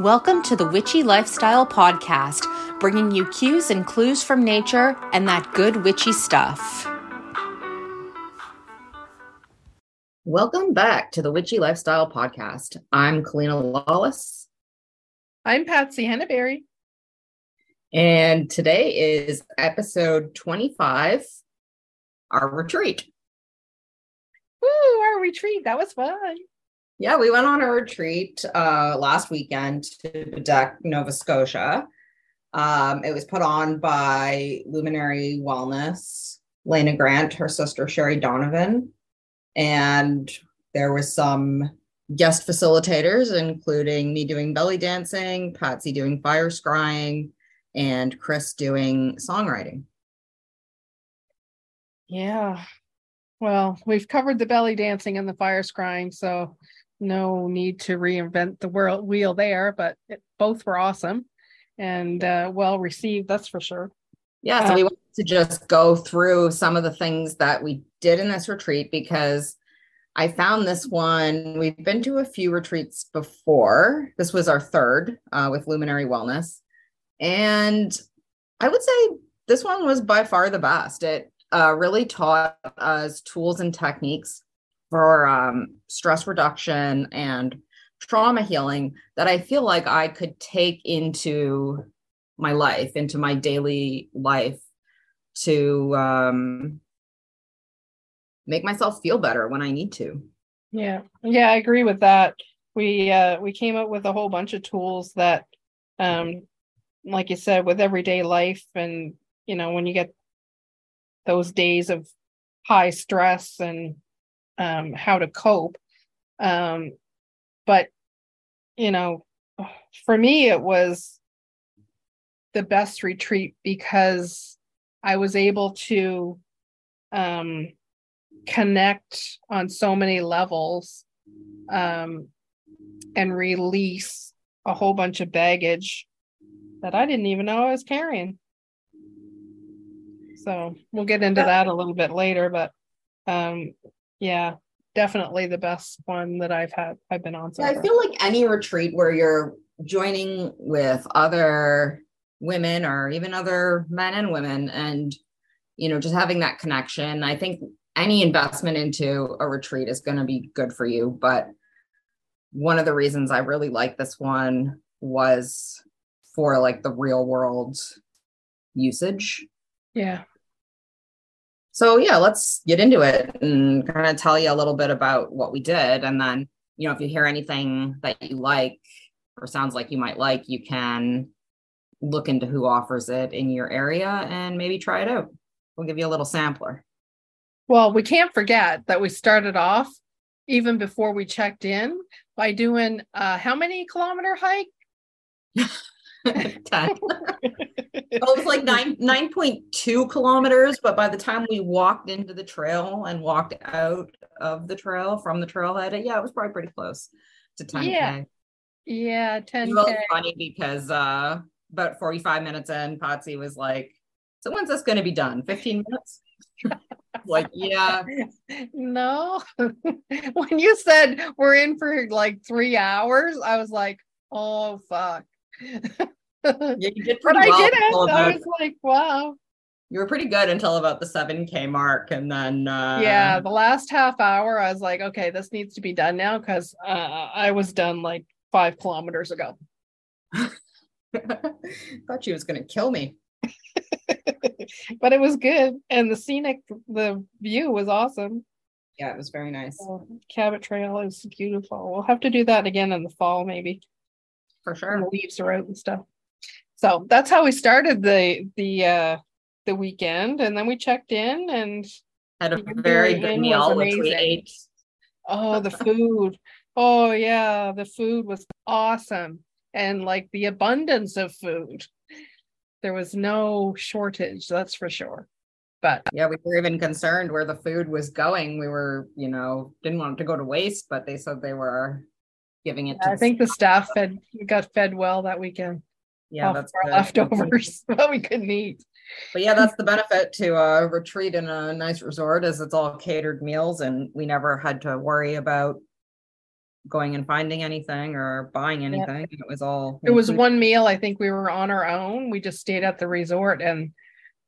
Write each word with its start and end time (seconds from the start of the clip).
Welcome 0.00 0.42
to 0.42 0.56
the 0.56 0.68
Witchy 0.68 1.02
Lifestyle 1.02 1.66
Podcast, 1.66 2.44
bringing 2.80 3.12
you 3.12 3.24
cues 3.30 3.70
and 3.70 3.86
clues 3.86 4.22
from 4.22 4.44
nature 4.44 4.94
and 5.14 5.26
that 5.26 5.50
good 5.54 5.84
witchy 5.84 6.12
stuff. 6.12 6.86
Welcome 10.26 10.74
back 10.74 11.12
to 11.12 11.22
the 11.22 11.32
Witchy 11.32 11.58
Lifestyle 11.58 12.10
Podcast. 12.10 12.76
I'm 12.92 13.24
Kalina 13.24 13.88
Lawless. 13.88 14.48
I'm 15.46 15.64
Patsy 15.64 16.04
Henneberry. 16.04 16.64
And 17.94 18.50
today 18.50 19.24
is 19.24 19.42
episode 19.56 20.34
25, 20.34 21.24
our 22.32 22.50
retreat. 22.50 23.10
Woo, 24.60 25.00
our 25.00 25.20
retreat. 25.22 25.64
That 25.64 25.78
was 25.78 25.94
fun. 25.94 26.36
Yeah, 26.98 27.16
we 27.16 27.30
went 27.30 27.46
on 27.46 27.60
a 27.60 27.70
retreat 27.70 28.42
uh, 28.54 28.96
last 28.98 29.30
weekend 29.30 29.84
to 30.00 30.08
Baddeck, 30.08 30.76
Nova 30.82 31.12
Scotia. 31.12 31.86
Um, 32.54 33.04
it 33.04 33.12
was 33.12 33.26
put 33.26 33.42
on 33.42 33.78
by 33.80 34.62
Luminary 34.64 35.38
Wellness, 35.42 36.38
Lena 36.64 36.96
Grant, 36.96 37.34
her 37.34 37.48
sister 37.48 37.86
Sherry 37.86 38.16
Donovan, 38.16 38.92
and 39.54 40.30
there 40.72 40.94
was 40.94 41.12
some 41.12 41.70
guest 42.14 42.46
facilitators, 42.46 43.36
including 43.36 44.14
me 44.14 44.24
doing 44.24 44.54
belly 44.54 44.78
dancing, 44.78 45.52
Patsy 45.52 45.92
doing 45.92 46.22
fire 46.22 46.48
scrying, 46.48 47.30
and 47.74 48.18
Chris 48.18 48.54
doing 48.54 49.16
songwriting. 49.16 49.82
Yeah. 52.08 52.64
Well, 53.38 53.78
we've 53.84 54.08
covered 54.08 54.38
the 54.38 54.46
belly 54.46 54.76
dancing 54.76 55.18
and 55.18 55.28
the 55.28 55.34
fire 55.34 55.62
scrying, 55.62 56.14
so 56.14 56.56
no 57.00 57.46
need 57.48 57.80
to 57.80 57.98
reinvent 57.98 58.60
the 58.60 58.68
world 58.68 59.06
wheel 59.06 59.34
there, 59.34 59.72
but 59.76 59.96
it, 60.08 60.22
both 60.38 60.64
were 60.64 60.78
awesome 60.78 61.26
and 61.78 62.22
uh, 62.24 62.50
well 62.52 62.78
received, 62.78 63.28
that's 63.28 63.48
for 63.48 63.60
sure. 63.60 63.90
Yeah, 64.42 64.66
so 64.66 64.74
we 64.74 64.82
wanted 64.84 64.98
to 65.16 65.24
just 65.24 65.66
go 65.68 65.96
through 65.96 66.52
some 66.52 66.76
of 66.76 66.84
the 66.84 66.94
things 66.94 67.36
that 67.36 67.62
we 67.62 67.82
did 68.00 68.20
in 68.20 68.28
this 68.28 68.48
retreat 68.48 68.90
because 68.90 69.56
I 70.14 70.28
found 70.28 70.66
this 70.66 70.86
one. 70.86 71.58
We've 71.58 71.76
been 71.76 72.02
to 72.02 72.18
a 72.18 72.24
few 72.24 72.50
retreats 72.50 73.06
before. 73.12 74.10
This 74.16 74.32
was 74.32 74.48
our 74.48 74.60
third 74.60 75.18
uh, 75.32 75.48
with 75.50 75.66
Luminary 75.66 76.04
Wellness. 76.04 76.60
And 77.20 77.98
I 78.60 78.68
would 78.68 78.82
say 78.82 79.08
this 79.48 79.64
one 79.64 79.84
was 79.84 80.00
by 80.00 80.24
far 80.24 80.48
the 80.48 80.58
best. 80.58 81.02
It 81.02 81.32
uh, 81.52 81.74
really 81.76 82.06
taught 82.06 82.56
us 82.78 83.20
tools 83.20 83.60
and 83.60 83.74
techniques 83.74 84.42
for 84.90 85.26
um, 85.26 85.76
stress 85.88 86.26
reduction 86.26 87.08
and 87.12 87.56
trauma 88.00 88.42
healing 88.42 88.94
that 89.16 89.26
I 89.26 89.38
feel 89.38 89.62
like 89.62 89.86
I 89.86 90.08
could 90.08 90.38
take 90.38 90.82
into 90.84 91.84
my 92.38 92.52
life, 92.52 92.92
into 92.94 93.18
my 93.18 93.34
daily 93.34 94.10
life 94.14 94.60
to 95.42 95.96
um, 95.96 96.80
make 98.46 98.64
myself 98.64 99.00
feel 99.02 99.18
better 99.18 99.48
when 99.48 99.62
I 99.62 99.70
need 99.70 99.92
to. 99.92 100.22
Yeah. 100.72 101.02
Yeah, 101.22 101.50
I 101.50 101.56
agree 101.56 101.84
with 101.84 102.00
that. 102.00 102.34
We 102.74 103.10
uh 103.10 103.40
we 103.40 103.52
came 103.52 103.76
up 103.76 103.88
with 103.88 104.04
a 104.04 104.12
whole 104.12 104.28
bunch 104.28 104.52
of 104.52 104.62
tools 104.62 105.12
that 105.14 105.46
um 105.98 106.42
like 107.06 107.30
you 107.30 107.36
said 107.36 107.64
with 107.64 107.80
everyday 107.80 108.22
life 108.22 108.64
and 108.74 109.14
you 109.46 109.56
know 109.56 109.72
when 109.72 109.86
you 109.86 109.94
get 109.94 110.12
those 111.24 111.52
days 111.52 111.88
of 111.88 112.06
high 112.66 112.90
stress 112.90 113.60
and 113.60 113.96
um 114.58 114.92
how 114.92 115.18
to 115.18 115.28
cope 115.28 115.76
um 116.38 116.92
but 117.66 117.88
you 118.76 118.90
know 118.90 119.24
for 120.04 120.16
me 120.16 120.48
it 120.48 120.60
was 120.60 121.18
the 122.54 122.62
best 122.62 123.02
retreat 123.02 123.54
because 123.62 124.56
I 125.02 125.16
was 125.16 125.36
able 125.36 125.72
to 125.72 126.38
um 127.12 127.68
connect 128.46 129.38
on 129.50 129.68
so 129.68 129.94
many 129.94 130.20
levels 130.20 131.04
um, 131.70 132.28
and 133.14 133.36
release 133.36 134.32
a 134.64 134.74
whole 134.74 134.94
bunch 134.94 135.20
of 135.20 135.32
baggage 135.32 136.06
that 136.82 136.94
I 136.94 137.06
didn't 137.06 137.26
even 137.26 137.46
know 137.46 137.64
I 137.64 137.72
was 137.72 137.82
carrying. 137.82 138.38
So 140.36 140.76
we'll 140.92 141.04
get 141.06 141.22
into 141.22 141.42
that 141.42 141.66
a 141.66 141.74
little 141.74 141.94
bit 141.94 142.12
later, 142.12 142.48
but 142.50 142.72
um, 143.26 143.74
yeah, 144.20 144.54
definitely 144.94 145.46
the 145.46 145.58
best 145.58 145.98
one 146.04 146.38
that 146.38 146.52
I've 146.52 146.72
had. 146.72 146.96
I've 147.10 147.22
been 147.22 147.34
on. 147.34 147.54
So 147.54 147.62
yeah, 147.62 147.70
I 147.70 147.82
feel 147.82 147.96
like 147.96 148.24
any 148.24 148.46
retreat 148.46 148.94
where 148.94 149.10
you're 149.10 149.54
joining 149.84 150.52
with 150.58 151.06
other 151.14 152.00
women 152.40 152.84
or 152.84 153.10
even 153.10 153.34
other 153.34 153.86
men 153.88 154.14
and 154.14 154.32
women, 154.32 154.70
and 154.70 155.14
you 155.76 155.88
know, 155.88 156.00
just 156.00 156.14
having 156.14 156.40
that 156.40 156.58
connection. 156.58 157.22
I 157.22 157.36
think 157.36 157.60
any 157.96 158.22
investment 158.22 158.76
into 158.76 159.36
a 159.40 159.48
retreat 159.48 159.88
is 159.88 160.00
going 160.00 160.18
to 160.18 160.24
be 160.24 160.50
good 160.54 160.72
for 160.72 160.86
you. 160.86 161.16
But 161.20 161.48
one 162.52 162.78
of 162.78 162.84
the 162.84 162.94
reasons 162.94 163.30
I 163.30 163.38
really 163.38 163.68
like 163.68 163.96
this 163.96 164.18
one 164.18 164.80
was 165.00 165.82
for 166.34 166.58
like 166.58 166.82
the 166.82 166.92
real 166.92 167.26
world 167.26 167.76
usage. 168.74 169.46
Yeah. 169.94 170.24
So 171.76 171.98
yeah, 171.98 172.16
let's 172.16 172.62
get 172.66 172.80
into 172.80 173.02
it 173.02 173.36
and 173.42 173.86
kind 173.86 174.06
of 174.06 174.16
tell 174.16 174.38
you 174.38 174.50
a 174.50 174.56
little 174.56 174.72
bit 174.72 174.88
about 174.88 175.30
what 175.30 175.52
we 175.52 175.60
did. 175.60 176.04
And 176.04 176.18
then, 176.18 176.48
you 176.78 176.88
know, 176.88 176.94
if 176.94 177.02
you 177.02 177.06
hear 177.06 177.26
anything 177.26 177.96
that 178.00 178.22
you 178.22 178.36
like 178.36 178.80
or 179.38 179.46
sounds 179.46 179.74
like 179.74 179.90
you 179.90 179.98
might 179.98 180.16
like, 180.16 180.44
you 180.46 180.64
can 180.64 181.28
look 182.00 182.30
into 182.30 182.46
who 182.46 182.64
offers 182.64 183.10
it 183.10 183.34
in 183.34 183.50
your 183.50 183.70
area 183.70 184.08
and 184.08 184.56
maybe 184.56 184.78
try 184.78 185.02
it 185.02 185.08
out. 185.08 185.28
We'll 185.76 185.86
give 185.86 185.98
you 185.98 186.06
a 186.06 186.08
little 186.08 186.24
sampler. 186.24 186.82
Well, 187.68 187.92
we 187.92 188.02
can't 188.02 188.32
forget 188.32 188.86
that 188.86 189.02
we 189.02 189.10
started 189.10 189.54
off 189.54 189.92
even 190.48 190.78
before 190.78 191.12
we 191.12 191.26
checked 191.26 191.66
in 191.66 192.00
by 192.38 192.52
doing 192.52 193.02
uh 193.12 193.36
how 193.36 193.54
many 193.54 193.84
kilometer 193.84 194.34
hike? 194.34 194.68
10. 196.64 196.98
well, 197.02 198.32
it 198.32 198.36
was 198.36 198.46
like 198.46 198.64
nine 198.64 198.96
nine 198.98 199.32
point 199.32 199.72
two 199.72 200.06
kilometers, 200.08 200.78
but 200.82 200.96
by 200.96 201.08
the 201.08 201.16
time 201.16 201.46
we 201.50 201.60
walked 201.60 202.10
into 202.10 202.34
the 202.34 202.44
trail 202.44 203.04
and 203.04 203.20
walked 203.20 203.54
out 203.62 204.10
of 204.40 204.68
the 204.68 204.76
trail 204.76 205.18
from 205.18 205.40
the 205.40 205.46
trailhead, 205.46 205.92
yeah, 206.04 206.18
it 206.18 206.22
was 206.22 206.32
probably 206.32 206.52
pretty 206.52 206.68
close 206.68 207.08
to 207.58 207.64
10k. 207.64 207.90
Yeah, 207.90 208.22
yeah 208.86 209.40
10 209.40 209.68
It 209.68 209.74
was 209.74 209.94
funny 210.10 210.34
because 210.36 210.90
uh 210.90 211.40
about 211.72 211.98
45 211.98 212.42
minutes 212.42 212.70
in, 212.70 212.98
Patsy 212.98 213.36
was 213.36 213.56
like, 213.56 213.92
So 214.40 214.50
when's 214.50 214.68
this 214.68 214.82
gonna 214.82 215.02
be 215.02 215.12
done? 215.12 215.42
15 215.42 215.84
minutes? 215.88 216.20
like, 217.26 217.48
yeah. 217.52 218.02
No. 218.72 219.42
when 220.32 220.58
you 220.58 220.76
said 220.76 221.20
we're 221.36 221.54
in 221.54 221.78
for 221.78 222.06
like 222.10 222.44
three 222.46 222.76
hours, 222.76 223.38
I 223.38 223.56
was 223.56 223.70
like, 223.70 224.00
oh 224.32 224.80
fuck. 224.88 225.24
Yeah, 226.78 226.90
you 226.94 227.04
did 227.04 227.18
but 227.22 227.34
pretty 227.34 227.50
I 227.50 227.58
did 227.58 227.72
it. 227.74 227.94
I 227.94 228.32
was 228.32 228.42
like, 228.60 228.76
wow. 228.82 229.34
you 229.90 229.98
were 229.98 230.06
pretty 230.06 230.26
good 230.26 230.48
until 230.48 230.76
about 230.76 231.00
the 231.00 231.06
7k 231.06 231.70
mark 231.70 232.10
and 232.10 232.30
then 232.30 232.68
uh 232.68 232.98
yeah, 233.02 233.40
the 233.40 233.50
last 233.50 233.90
half 233.90 234.20
hour, 234.20 234.60
I 234.60 234.72
was 234.72 234.80
like, 234.80 235.00
okay, 235.00 235.30
this 235.30 235.52
needs 235.52 235.74
to 235.74 235.80
be 235.80 235.92
done 235.92 236.16
now 236.16 236.38
because 236.38 236.74
uh, 236.86 237.30
I 237.34 237.50
was 237.52 237.72
done 237.72 238.02
like 238.02 238.24
five 238.52 238.78
kilometers 238.78 239.30
ago. 239.30 239.56
thought 242.06 242.22
she 242.22 242.32
was 242.32 242.44
gonna 242.44 242.62
kill 242.62 242.90
me 242.90 243.16
but 245.00 245.12
it 245.12 245.20
was 245.20 245.36
good, 245.36 245.74
and 245.90 246.10
the 246.10 246.16
scenic, 246.16 246.60
the 246.88 247.24
view 247.40 247.70
was 247.70 247.88
awesome. 247.88 248.44
yeah 248.98 249.12
it 249.12 249.16
was 249.16 249.30
very 249.30 249.50
nice 249.50 249.78
So, 249.78 250.06
Cabot 250.32 250.62
Trail 250.62 250.98
is 251.00 251.24
beautiful. 251.36 251.92
We'll 251.92 252.02
have 252.02 252.20
to 252.20 252.30
do 252.30 252.44
that 252.44 252.66
again 252.66 252.92
in 252.92 253.02
the 253.02 253.10
fall, 253.10 253.44
maybe. 253.44 253.80
for 254.62 254.72
when 254.72 254.78
sure 254.78 255.00
the 255.00 255.08
leaves 255.12 255.40
are 255.40 255.52
out 255.52 255.66
and 255.66 255.76
stuff. 255.76 256.00
So 256.76 257.06
that's 257.08 257.30
how 257.30 257.44
we 257.44 257.52
started 257.52 258.02
the 258.02 258.48
the 258.56 258.86
uh 258.86 259.16
the 259.64 259.74
weekend, 259.74 260.40
and 260.40 260.56
then 260.56 260.66
we 260.66 260.76
checked 260.76 261.12
in, 261.12 261.48
and 261.50 261.86
had 262.40 262.52
a 262.52 262.62
very 262.74 263.18
good 263.18 263.40
meal 263.40 263.74
which 263.74 263.96
we 263.96 264.14
ate 264.14 264.50
oh, 265.28 265.60
the 265.60 265.70
food. 265.70 266.38
Oh 266.76 267.10
yeah, 267.12 267.72
the 267.72 267.86
food 267.86 268.26
was 268.26 268.46
awesome, 268.66 269.40
and 269.74 270.04
like 270.04 270.28
the 270.32 270.46
abundance 270.46 271.16
of 271.16 271.34
food. 271.34 271.84
There 272.82 272.92
was 272.92 273.14
no 273.14 273.74
shortage, 273.76 274.46
that's 274.46 274.74
for 274.74 274.88
sure. 274.90 275.26
But 275.82 276.02
yeah 276.12 276.26
we 276.26 276.36
were 276.42 276.56
even 276.56 276.78
concerned 276.78 277.30
where 277.30 277.44
the 277.44 277.54
food 277.54 277.88
was 277.88 278.10
going 278.10 278.58
we 278.58 278.66
were 278.66 279.08
you 279.14 279.28
know 279.28 279.74
didn't 279.82 279.98
want 279.98 280.14
it 280.14 280.18
to 280.18 280.24
go 280.24 280.36
to 280.36 280.42
waste 280.42 280.86
but 280.88 281.06
they 281.06 281.16
said 281.16 281.40
they 281.40 281.52
were 281.52 282.02
giving 282.64 282.88
it 282.88 283.00
to 283.02 283.10
I 283.10 283.16
think 283.16 283.38
the 283.38 283.46
staff 283.46 283.90
fed 283.94 284.18
got 284.46 284.72
fed 284.74 284.94
well 284.94 285.22
that 285.22 285.38
weekend. 285.38 285.82
Yeah 286.30 286.52
that's 286.52 286.72
our 286.74 286.82
good. 286.90 286.90
leftovers, 286.92 287.84
that 287.88 288.10
we 288.10 288.20
couldn't 288.20 288.50
eat. 288.50 288.82
but 289.32 289.42
yeah 289.42 289.54
that's 289.54 289.74
the 289.76 289.84
benefit 289.84 290.32
to 290.32 290.54
a 290.56 290.86
retreat 290.88 291.34
in 291.34 291.48
a 291.48 291.72
nice 291.72 292.02
resort 292.02 292.44
is 292.44 292.60
it's 292.60 292.74
all 292.74 292.96
catered 292.96 293.42
meals 293.42 293.80
and 293.80 294.10
we 294.14 294.26
never 294.26 294.56
had 294.58 294.80
to 294.80 294.98
worry 294.98 295.34
about 295.36 295.76
going 296.88 297.14
and 297.16 297.26
finding 297.26 297.64
anything 297.64 298.14
or 298.14 298.48
buying 298.54 298.84
anything. 298.84 299.26
It 299.28 299.48
was 299.48 299.60
all 299.60 300.00
It 300.04 300.12
was 300.12 300.28
included. 300.28 300.38
one 300.52 300.58
meal. 300.60 300.86
I 300.86 300.96
think 300.96 301.18
we 301.18 301.32
were 301.32 301.50
on 301.50 301.68
our 301.72 301.84
own. 301.84 302.30
We 302.30 302.40
just 302.40 302.60
stayed 302.60 302.84
at 302.84 302.98
the 302.98 303.08
resort 303.08 303.60
and 303.60 303.90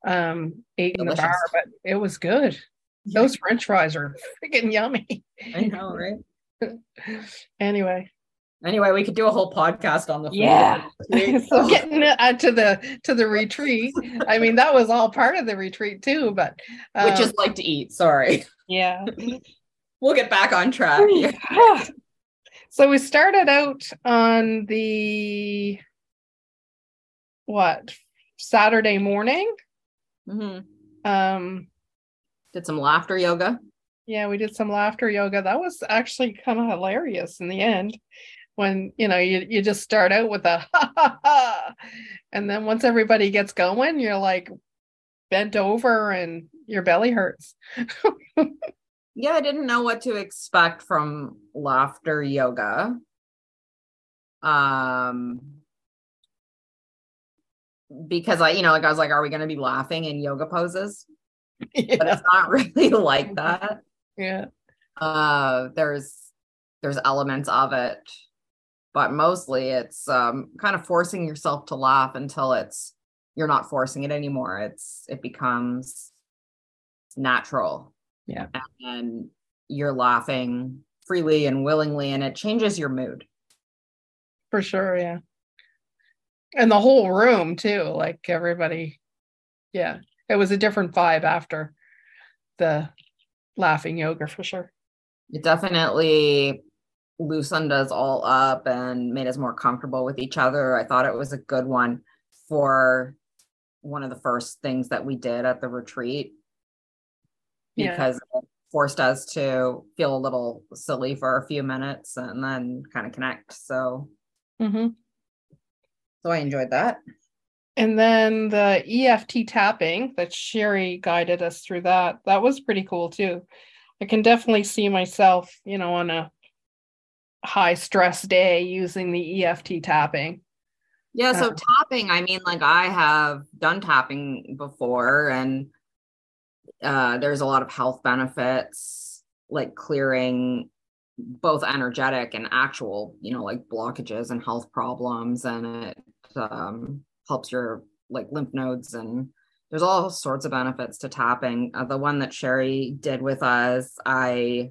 um 0.06 0.62
ate 0.78 0.94
in 1.00 1.06
the 1.06 1.16
bar, 1.16 1.34
but 1.52 1.64
it 1.84 1.96
was 1.96 2.16
good. 2.18 2.56
Those 3.06 3.34
French 3.34 3.64
fries 3.64 3.96
are 3.96 4.14
freaking 4.44 4.70
yummy. 4.72 5.24
I 5.54 5.62
know, 5.62 5.92
right? 5.96 6.78
anyway, 7.60 8.10
Anyway, 8.64 8.90
we 8.90 9.04
could 9.04 9.14
do 9.14 9.26
a 9.26 9.30
whole 9.30 9.52
podcast 9.52 10.12
on 10.12 10.22
the 10.22 10.30
food 10.30 10.38
Yeah. 10.38 10.88
so 11.46 11.68
getting 11.68 12.02
uh, 12.18 12.32
to 12.32 12.50
the 12.50 12.98
to 13.04 13.14
the 13.14 13.28
retreat. 13.28 13.94
I 14.26 14.38
mean, 14.38 14.56
that 14.56 14.74
was 14.74 14.90
all 14.90 15.10
part 15.10 15.36
of 15.36 15.46
the 15.46 15.56
retreat 15.56 16.02
too. 16.02 16.32
But 16.32 16.58
which 16.94 17.14
um, 17.14 17.22
is 17.22 17.32
like 17.38 17.54
to 17.56 17.62
eat. 17.62 17.92
Sorry. 17.92 18.44
yeah. 18.68 19.04
We'll 20.00 20.14
get 20.14 20.30
back 20.30 20.52
on 20.52 20.70
track. 20.70 21.08
here. 21.10 21.32
so 22.70 22.88
we 22.88 22.98
started 22.98 23.48
out 23.48 23.82
on 24.04 24.64
the 24.66 25.80
what 27.46 27.94
Saturday 28.36 28.98
morning. 28.98 29.52
Mm-hmm. 30.28 31.10
Um, 31.10 31.66
Did 32.52 32.66
some 32.66 32.78
laughter 32.78 33.16
yoga. 33.18 33.58
yeah, 34.06 34.28
we 34.28 34.36
did 34.36 34.54
some 34.54 34.70
laughter 34.70 35.10
yoga. 35.10 35.42
That 35.42 35.58
was 35.58 35.82
actually 35.88 36.34
kind 36.44 36.60
of 36.60 36.68
hilarious 36.68 37.40
in 37.40 37.48
the 37.48 37.60
end. 37.60 37.98
When 38.58 38.92
you 38.96 39.06
know 39.06 39.18
you 39.18 39.46
you 39.48 39.62
just 39.62 39.82
start 39.84 40.10
out 40.10 40.28
with 40.28 40.44
a 40.44 40.58
ha 40.74 40.92
ha 40.96 41.18
ha, 41.24 41.74
and 42.32 42.50
then 42.50 42.64
once 42.64 42.82
everybody 42.82 43.30
gets 43.30 43.52
going, 43.52 44.00
you're 44.00 44.18
like 44.18 44.50
bent 45.30 45.54
over 45.54 46.10
and 46.10 46.48
your 46.66 46.82
belly 46.82 47.12
hurts. 47.12 47.54
Yeah, 49.14 49.30
I 49.34 49.40
didn't 49.42 49.66
know 49.66 49.82
what 49.82 50.02
to 50.02 50.16
expect 50.16 50.82
from 50.82 51.36
laughter 51.54 52.20
yoga. 52.20 52.98
Um 54.42 55.40
because 58.08 58.40
I, 58.40 58.50
you 58.50 58.62
know, 58.62 58.72
like 58.72 58.82
I 58.84 58.88
was 58.88 58.98
like, 58.98 59.10
are 59.10 59.22
we 59.22 59.28
gonna 59.28 59.46
be 59.46 59.54
laughing 59.56 60.04
in 60.04 60.18
yoga 60.18 60.46
poses? 60.46 61.06
But 61.60 62.08
it's 62.08 62.22
not 62.32 62.48
really 62.50 62.90
like 62.90 63.36
that. 63.36 63.82
yeah, 64.16 64.46
Uh 65.00 65.68
there's 65.76 66.12
there's 66.82 66.98
elements 67.04 67.48
of 67.48 67.72
it, 67.72 67.98
but 68.98 69.12
mostly 69.12 69.68
it's 69.68 70.08
um 70.08 70.50
kind 70.58 70.74
of 70.74 70.84
forcing 70.84 71.24
yourself 71.24 71.66
to 71.66 71.76
laugh 71.76 72.16
until 72.16 72.52
it's 72.52 72.94
you're 73.36 73.46
not 73.46 73.70
forcing 73.70 74.02
it 74.02 74.10
anymore. 74.10 74.58
It's 74.58 75.04
it 75.08 75.22
becomes 75.22 76.10
natural. 77.16 77.94
Yeah. 78.26 78.48
And 78.80 79.28
you're 79.68 79.92
laughing 79.92 80.80
freely 81.06 81.46
and 81.46 81.64
willingly 81.64 82.10
and 82.10 82.24
it 82.24 82.34
changes 82.34 82.76
your 82.76 82.88
mood. 82.88 83.24
for 84.50 84.62
sure. 84.62 84.96
Yeah, 84.98 85.18
and 86.56 86.68
the 86.68 86.80
whole 86.80 87.12
room 87.12 87.54
too. 87.54 87.84
Like 87.84 88.18
everybody, 88.28 88.98
yeah, 89.72 89.98
it 90.28 90.34
was 90.34 90.50
a 90.50 90.56
different 90.56 90.90
vibe 90.90 91.22
after 91.22 91.72
the 92.58 92.88
laughing 93.56 93.96
yoga 93.96 94.26
for 94.26 94.42
sure. 94.42 94.72
It 95.30 95.44
definitely 95.44 96.62
loosened 97.18 97.72
us 97.72 97.90
all 97.90 98.24
up 98.24 98.66
and 98.66 99.12
made 99.12 99.26
us 99.26 99.36
more 99.36 99.54
comfortable 99.54 100.04
with 100.04 100.18
each 100.18 100.38
other. 100.38 100.76
I 100.76 100.84
thought 100.84 101.06
it 101.06 101.14
was 101.14 101.32
a 101.32 101.38
good 101.38 101.66
one 101.66 102.02
for 102.48 103.14
one 103.80 104.02
of 104.02 104.10
the 104.10 104.20
first 104.20 104.60
things 104.62 104.88
that 104.88 105.04
we 105.04 105.16
did 105.16 105.44
at 105.44 105.60
the 105.60 105.68
retreat 105.68 106.32
Yeah. 107.76 107.90
because 107.90 108.16
it 108.16 108.44
forced 108.70 109.00
us 109.00 109.24
to 109.26 109.84
feel 109.96 110.16
a 110.16 110.18
little 110.18 110.62
silly 110.74 111.14
for 111.14 111.38
a 111.38 111.46
few 111.46 111.62
minutes 111.62 112.16
and 112.16 112.42
then 112.42 112.82
kind 112.92 113.06
of 113.06 113.12
connect. 113.12 113.52
So 113.52 114.08
Mm-hmm. 114.60 114.88
so 116.24 116.30
I 116.32 116.38
enjoyed 116.38 116.70
that. 116.70 116.98
And 117.76 117.96
then 117.96 118.48
the 118.48 118.82
EFT 118.84 119.46
tapping 119.46 120.14
that 120.16 120.34
Sherry 120.34 120.98
guided 120.98 121.42
us 121.42 121.60
through 121.60 121.82
that. 121.82 122.18
That 122.26 122.42
was 122.42 122.58
pretty 122.58 122.82
cool 122.82 123.08
too. 123.08 123.42
I 124.00 124.06
can 124.06 124.22
definitely 124.22 124.64
see 124.64 124.88
myself, 124.88 125.56
you 125.64 125.78
know, 125.78 125.94
on 125.94 126.10
a 126.10 126.30
high 127.44 127.74
stress 127.74 128.22
day 128.22 128.62
using 128.62 129.12
the 129.12 129.44
EFT 129.44 129.82
tapping. 129.82 130.40
Yeah, 131.14 131.32
so 131.32 131.48
Um, 131.48 131.56
tapping, 131.56 132.10
I 132.10 132.20
mean, 132.22 132.40
like 132.44 132.62
I 132.62 132.86
have 132.86 133.44
done 133.56 133.80
tapping 133.80 134.56
before, 134.56 135.30
and 135.30 135.68
uh, 136.82 137.18
there's 137.18 137.40
a 137.40 137.46
lot 137.46 137.62
of 137.62 137.72
health 137.72 138.02
benefits, 138.02 139.22
like 139.50 139.74
clearing 139.74 140.70
both 141.18 141.64
energetic 141.64 142.34
and 142.34 142.48
actual, 142.52 143.16
you 143.20 143.32
know, 143.32 143.42
like 143.42 143.68
blockages 143.68 144.30
and 144.30 144.44
health 144.44 144.70
problems, 144.70 145.44
and 145.44 145.66
it 145.86 145.98
um, 146.36 147.02
helps 147.26 147.50
your 147.50 147.82
like 148.10 148.28
lymph 148.30 148.52
nodes, 148.52 148.94
and 148.94 149.30
there's 149.70 149.82
all 149.82 150.10
sorts 150.10 150.44
of 150.44 150.52
benefits 150.52 150.98
to 150.98 151.08
tapping. 151.08 151.72
Uh, 151.74 151.84
the 151.84 151.98
one 151.98 152.20
that 152.20 152.32
Sherry 152.32 152.96
did 153.00 153.22
with 153.22 153.42
us, 153.42 153.98
I 154.06 154.70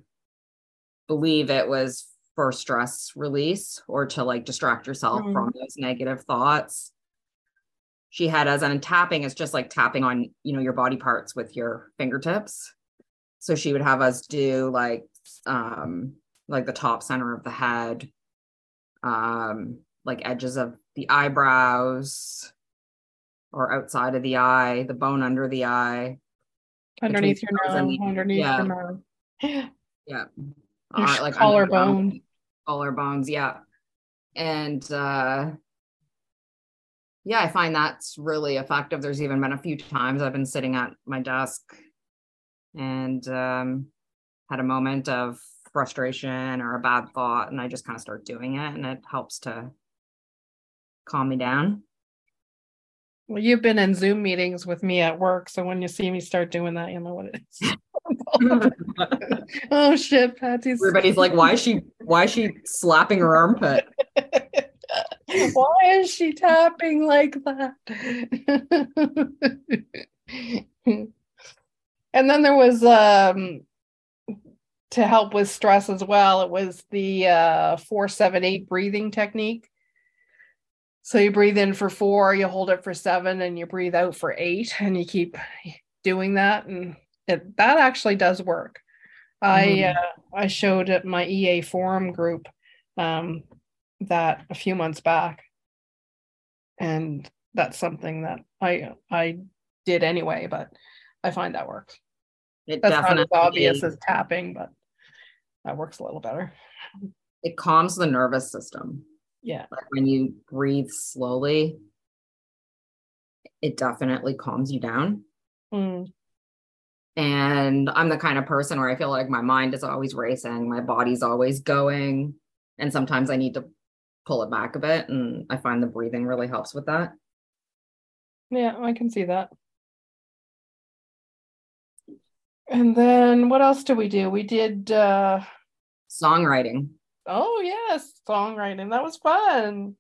believe 1.07 1.49
it 1.49 1.67
was 1.67 2.05
for 2.37 2.51
stress 2.51 3.13
release 3.15 3.81
or 3.87 4.05
to 4.05 4.23
like 4.23 4.45
distract 4.45 4.85
yourself 4.85 5.21
Mhm. 5.23 5.33
from 5.33 5.51
those 5.59 5.75
negative 5.75 6.23
thoughts. 6.25 6.91
She 8.11 8.27
had 8.27 8.47
us 8.47 8.61
and 8.61 8.81
tapping 8.81 9.23
is 9.23 9.33
just 9.33 9.55
like 9.55 9.71
tapping 9.71 10.03
on, 10.03 10.29
you 10.43 10.53
know, 10.53 10.59
your 10.61 10.73
body 10.73 10.97
parts 10.97 11.35
with 11.35 11.55
your 11.55 11.91
fingertips. 11.97 12.71
So 13.39 13.55
she 13.55 13.73
would 13.73 13.81
have 13.81 14.01
us 14.01 14.21
do 14.27 14.69
like 14.69 15.05
um 15.47 16.13
like 16.47 16.67
the 16.67 16.73
top 16.73 17.01
center 17.01 17.33
of 17.33 17.43
the 17.43 17.49
head, 17.49 18.09
um, 19.03 19.79
like 20.05 20.21
edges 20.23 20.57
of 20.57 20.77
the 20.95 21.09
eyebrows 21.09 22.53
or 23.51 23.73
outside 23.73 24.13
of 24.15 24.21
the 24.21 24.37
eye, 24.37 24.83
the 24.83 24.93
bone 24.93 25.23
under 25.23 25.47
the 25.47 25.65
eye. 25.65 26.19
Underneath 27.01 27.41
your 27.41 27.51
nose 27.51 27.75
and 27.75 27.87
nose, 27.89 27.97
the- 27.97 28.05
underneath 28.05 28.37
yeah. 28.39 28.57
your 28.63 28.67
nose. 28.67 29.01
Yeah. 30.05 30.25
Your 30.37 31.05
Uh, 31.07 31.17
like 31.21 31.41
under 31.41 31.65
arm- 32.67 32.95
collarbone. 32.95 33.23
collarbones 33.23 33.29
yeah 33.29 33.57
and 34.35 34.91
uh 34.91 35.49
yeah 37.25 37.41
i 37.41 37.47
find 37.47 37.75
that's 37.75 38.17
really 38.17 38.57
effective 38.57 39.01
there's 39.01 39.21
even 39.21 39.41
been 39.41 39.53
a 39.53 39.57
few 39.57 39.77
times 39.77 40.21
i've 40.21 40.33
been 40.33 40.45
sitting 40.45 40.75
at 40.75 40.91
my 41.05 41.19
desk 41.19 41.61
and 42.75 43.27
um 43.27 43.87
had 44.49 44.59
a 44.59 44.63
moment 44.63 45.09
of 45.09 45.37
frustration 45.73 46.61
or 46.61 46.75
a 46.75 46.79
bad 46.79 47.09
thought 47.13 47.51
and 47.51 47.59
i 47.59 47.67
just 47.67 47.85
kind 47.85 47.95
of 47.95 48.01
start 48.01 48.25
doing 48.25 48.55
it 48.55 48.73
and 48.73 48.85
it 48.85 48.99
helps 49.09 49.39
to 49.39 49.69
calm 51.05 51.29
me 51.29 51.35
down 51.35 51.81
Well, 53.29 53.43
you've 53.43 53.61
been 53.61 53.77
in 53.77 53.93
Zoom 53.93 54.23
meetings 54.23 54.65
with 54.65 54.83
me 54.83 55.01
at 55.01 55.19
work, 55.19 55.49
so 55.49 55.65
when 55.65 55.81
you 55.81 55.89
see 55.89 56.09
me 56.09 56.21
start 56.21 56.49
doing 56.49 56.75
that, 56.75 56.91
you 56.91 56.99
know 57.01 57.13
what 57.13 57.25
it 57.25 57.41
is. 57.61 57.73
oh 59.71 59.95
shit, 59.95 60.37
Patsy's 60.37 60.81
everybody's 60.81 61.17
like 61.17 61.33
why 61.33 61.53
is 61.53 61.61
she 61.61 61.81
why 62.03 62.25
is 62.25 62.31
she 62.31 62.51
slapping 62.65 63.19
her 63.19 63.35
armpit 63.35 63.85
Why 65.27 65.99
is 65.99 66.13
she 66.13 66.33
tapping 66.33 67.05
like 67.05 67.35
that? 67.43 67.73
and 70.85 72.29
then 72.29 72.41
there 72.41 72.55
was 72.55 72.83
um 72.83 73.61
to 74.91 75.05
help 75.05 75.33
with 75.33 75.49
stress 75.49 75.89
as 75.89 76.01
well, 76.03 76.43
it 76.43 76.49
was 76.49 76.83
the 76.91 77.27
uh 77.27 77.77
478 77.77 78.69
breathing 78.69 79.11
technique. 79.11 79.69
So 81.01 81.19
you 81.19 81.31
breathe 81.31 81.57
in 81.57 81.73
for 81.73 81.89
4, 81.89 82.35
you 82.35 82.47
hold 82.47 82.69
it 82.69 82.83
for 82.83 82.93
7 82.93 83.41
and 83.41 83.59
you 83.59 83.65
breathe 83.65 83.95
out 83.95 84.15
for 84.15 84.33
8 84.37 84.75
and 84.79 84.97
you 84.97 85.05
keep 85.05 85.37
doing 86.03 86.35
that 86.35 86.67
and 86.67 86.95
it 87.27 87.57
that 87.57 87.77
actually 87.77 88.15
does 88.15 88.41
work. 88.41 88.79
I 89.41 89.65
Mhm. 89.67 89.95
uh, 89.95 90.11
I 90.33 90.47
showed 90.47 90.89
at 90.89 91.05
my 91.05 91.25
EA 91.25 91.61
forum 91.61 92.11
group 92.11 92.47
um 92.97 93.43
that 94.01 94.45
a 94.49 94.55
few 94.55 94.75
months 94.75 95.01
back. 95.01 95.43
And 96.79 97.29
that's 97.53 97.77
something 97.77 98.21
that 98.21 98.39
i 98.61 98.91
i 99.09 99.39
did 99.83 100.03
anyway 100.03 100.45
but 100.45 100.69
i 101.23 101.31
find 101.31 101.55
that 101.55 101.67
works. 101.67 101.99
It 102.67 102.81
that's 102.81 103.07
not 103.07 103.17
as 103.19 103.27
obvious 103.31 103.83
as 103.83 103.97
tapping 104.01 104.53
but 104.53 104.69
that 105.65 105.75
works 105.77 105.99
a 105.99 106.03
little 106.03 106.19
better. 106.19 106.53
It 107.41 107.57
calms 107.57 107.95
the 107.95 108.05
nervous 108.05 108.51
system. 108.51 109.05
Yeah. 109.41 109.65
Like 109.71 109.89
when 109.89 110.05
you 110.05 110.35
breathe 110.49 110.89
slowly 110.89 111.79
it 113.61 113.77
definitely 113.77 114.35
calms 114.35 114.71
you 114.71 114.79
down. 114.79 115.23
Mm, 115.73 116.11
and 117.17 117.89
i'm 117.89 118.09
the 118.09 118.17
kind 118.17 118.37
of 118.37 118.45
person 118.45 118.79
where 118.79 118.89
i 118.89 118.95
feel 118.95 119.09
like 119.09 119.29
my 119.29 119.41
mind 119.41 119.73
is 119.73 119.83
always 119.83 120.13
racing 120.13 120.69
my 120.69 120.79
body's 120.79 121.21
always 121.21 121.59
going 121.59 122.33
and 122.77 122.93
sometimes 122.93 123.29
i 123.29 123.35
need 123.35 123.53
to 123.53 123.65
pull 124.25 124.43
it 124.43 124.51
back 124.51 124.75
a 124.75 124.79
bit 124.79 125.09
and 125.09 125.45
i 125.49 125.57
find 125.57 125.83
the 125.83 125.87
breathing 125.87 126.25
really 126.25 126.47
helps 126.47 126.73
with 126.73 126.85
that 126.85 127.11
yeah 128.49 128.75
i 128.79 128.93
can 128.93 129.09
see 129.09 129.25
that 129.25 129.49
and 132.69 132.95
then 132.95 133.49
what 133.49 133.61
else 133.61 133.83
did 133.83 133.97
we 133.97 134.07
do 134.07 134.29
we 134.29 134.43
did 134.43 134.89
uh 134.91 135.41
songwriting 136.09 136.87
Oh 137.27 137.61
yes, 137.61 138.21
songwriting. 138.27 138.91
That 138.91 139.03
was 139.03 139.17
fun. 139.17 139.95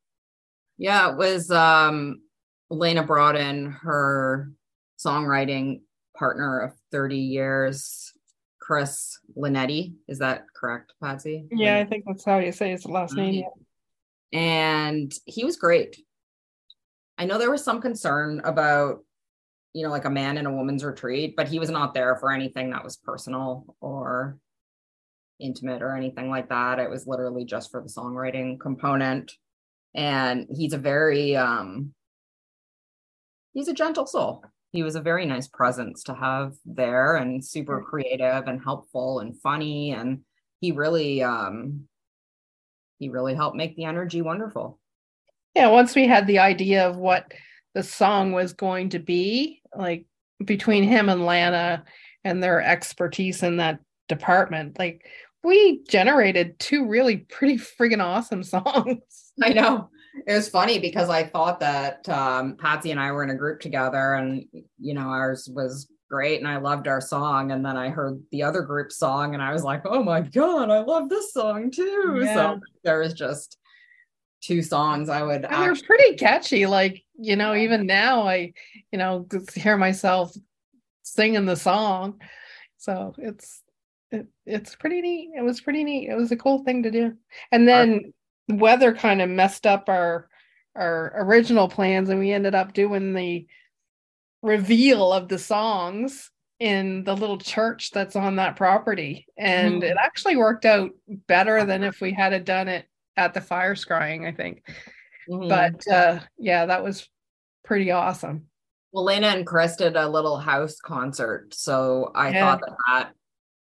Yeah, 0.77 1.11
it 1.11 1.17
was 1.17 1.51
um 1.51 2.21
Lena 2.69 3.03
brought 3.03 3.35
in 3.35 3.71
her 3.71 4.51
songwriting 4.97 5.81
partner 6.17 6.59
of 6.59 6.73
30 6.91 7.17
years, 7.17 8.13
Chris 8.59 9.19
Linetti. 9.37 9.93
Is 10.07 10.19
that 10.19 10.45
correct, 10.55 10.93
Patsy? 11.01 11.47
Yeah, 11.51 11.77
I 11.77 11.85
think 11.85 12.05
that's 12.05 12.25
how 12.25 12.39
you 12.39 12.51
say 12.51 12.71
his 12.71 12.85
last 12.85 13.15
name. 13.15 13.43
And 14.33 15.13
he 15.25 15.45
was 15.45 15.55
great. 15.55 15.97
I 17.17 17.25
know 17.25 17.37
there 17.37 17.51
was 17.51 17.63
some 17.63 17.81
concern 17.81 18.41
about, 18.43 19.03
you 19.73 19.83
know, 19.83 19.89
like 19.89 20.05
a 20.05 20.09
man 20.09 20.37
in 20.37 20.45
a 20.45 20.53
woman's 20.53 20.83
retreat, 20.83 21.35
but 21.35 21.47
he 21.47 21.59
was 21.59 21.69
not 21.69 21.93
there 21.93 22.15
for 22.17 22.31
anything 22.31 22.71
that 22.71 22.83
was 22.83 22.97
personal 22.97 23.75
or 23.79 24.37
intimate 25.39 25.81
or 25.81 25.95
anything 25.95 26.29
like 26.29 26.49
that. 26.49 26.79
It 26.79 26.89
was 26.89 27.07
literally 27.07 27.45
just 27.45 27.71
for 27.71 27.81
the 27.81 27.89
songwriting 27.89 28.59
component. 28.59 29.31
And 29.95 30.47
he's 30.55 30.73
a 30.73 30.77
very 30.77 31.35
um 31.35 31.93
he's 33.53 33.67
a 33.67 33.73
gentle 33.73 34.05
soul. 34.05 34.43
He 34.71 34.83
was 34.83 34.95
a 34.95 35.01
very 35.01 35.25
nice 35.25 35.47
presence 35.47 36.03
to 36.03 36.13
have 36.13 36.53
there 36.65 37.15
and 37.15 37.43
super 37.43 37.81
creative 37.81 38.47
and 38.47 38.61
helpful 38.61 39.19
and 39.19 39.39
funny 39.41 39.91
and 39.91 40.21
he 40.59 40.71
really 40.71 41.23
um 41.23 41.87
he 42.99 43.09
really 43.09 43.35
helped 43.35 43.55
make 43.55 43.75
the 43.75 43.85
energy 43.85 44.21
wonderful. 44.21 44.79
Yeah, 45.55 45.67
once 45.67 45.95
we 45.95 46.07
had 46.07 46.27
the 46.27 46.39
idea 46.39 46.87
of 46.87 46.97
what 46.97 47.31
the 47.73 47.83
song 47.83 48.31
was 48.31 48.53
going 48.53 48.89
to 48.89 48.99
be, 48.99 49.61
like 49.75 50.05
between 50.43 50.83
him 50.83 51.09
and 51.09 51.25
Lana 51.25 51.83
and 52.23 52.41
their 52.41 52.61
expertise 52.61 53.43
in 53.43 53.57
that 53.57 53.79
department, 54.07 54.79
like 54.79 55.05
we 55.43 55.83
generated 55.87 56.59
two 56.59 56.87
really 56.87 57.17
pretty 57.17 57.57
friggin' 57.57 58.03
awesome 58.03 58.43
songs. 58.43 59.33
I 59.43 59.53
know. 59.53 59.89
It 60.25 60.33
was 60.33 60.49
funny 60.49 60.79
because 60.79 61.09
I 61.09 61.23
thought 61.23 61.59
that 61.59 62.07
um, 62.09 62.57
Patsy 62.57 62.91
and 62.91 62.99
I 62.99 63.11
were 63.11 63.23
in 63.23 63.29
a 63.29 63.35
group 63.35 63.59
together 63.59 64.15
and, 64.15 64.45
you 64.79 64.93
know, 64.95 65.09
ours 65.09 65.47
was 65.53 65.91
great 66.09 66.39
and 66.39 66.47
I 66.47 66.57
loved 66.57 66.87
our 66.87 67.01
song. 67.01 67.51
And 67.51 67.63
then 67.63 67.77
I 67.77 67.89
heard 67.89 68.21
the 68.31 68.43
other 68.43 68.61
group 68.61 68.91
song 68.91 69.35
and 69.35 69.43
I 69.43 69.53
was 69.53 69.63
like, 69.63 69.83
oh 69.85 70.03
my 70.03 70.21
God, 70.21 70.71
I 70.71 70.79
love 70.79 71.09
this 71.09 71.33
song 71.33 71.69
too. 71.69 72.21
Yeah. 72.23 72.33
So 72.33 72.59
there 72.83 72.99
was 72.99 73.13
just 73.13 73.57
two 74.41 74.63
songs 74.63 75.09
I 75.09 75.21
would. 75.21 75.45
And 75.45 75.61
they're 75.61 75.85
pretty 75.85 76.15
catchy. 76.15 76.65
Like, 76.65 77.03
you 77.19 77.35
know, 77.35 77.53
even 77.53 77.85
now 77.85 78.27
I, 78.27 78.53
you 78.91 78.97
know, 78.97 79.27
hear 79.53 79.77
myself 79.77 80.35
singing 81.03 81.45
the 81.45 81.55
song. 81.55 82.19
So 82.77 83.13
it's, 83.19 83.61
it, 84.11 84.27
it's 84.45 84.75
pretty 84.75 85.01
neat. 85.01 85.31
It 85.35 85.41
was 85.41 85.61
pretty 85.61 85.83
neat. 85.83 86.09
It 86.09 86.15
was 86.15 86.31
a 86.31 86.37
cool 86.37 86.63
thing 86.63 86.83
to 86.83 86.91
do. 86.91 87.13
And 87.51 87.67
then 87.67 88.13
the 88.47 88.55
weather 88.55 88.93
kind 88.93 89.21
of 89.21 89.29
messed 89.29 89.67
up 89.67 89.89
our 89.89 90.29
our 90.75 91.11
original 91.15 91.67
plans 91.67 92.09
and 92.09 92.19
we 92.19 92.31
ended 92.31 92.55
up 92.55 92.73
doing 92.73 93.13
the 93.13 93.47
reveal 94.41 95.11
of 95.11 95.27
the 95.27 95.39
songs 95.39 96.29
in 96.59 97.03
the 97.03 97.15
little 97.15 97.37
church 97.37 97.91
that's 97.91 98.15
on 98.15 98.35
that 98.35 98.55
property 98.55 99.27
and 99.37 99.81
mm. 99.81 99.85
it 99.85 99.97
actually 99.99 100.35
worked 100.35 100.65
out 100.65 100.91
better 101.27 101.65
than 101.65 101.83
if 101.83 101.99
we 101.99 102.11
had 102.11 102.45
done 102.45 102.67
it 102.67 102.85
at 103.15 103.33
the 103.33 103.41
fire 103.41 103.75
scrying 103.75 104.27
i 104.27 104.31
think 104.31 104.63
mm. 105.29 105.49
but 105.49 105.87
uh 105.91 106.19
yeah 106.37 106.65
that 106.65 106.83
was 106.83 107.09
pretty 107.63 107.91
awesome 107.91 108.45
well 108.91 109.03
lena 109.03 109.27
and 109.27 109.45
chris 109.45 109.75
did 109.75 109.95
a 109.95 110.07
little 110.07 110.37
house 110.37 110.79
concert 110.79 111.53
so 111.53 112.11
i 112.15 112.29
yeah. 112.29 112.39
thought 112.39 112.61
that 112.61 112.75
that 112.87 113.11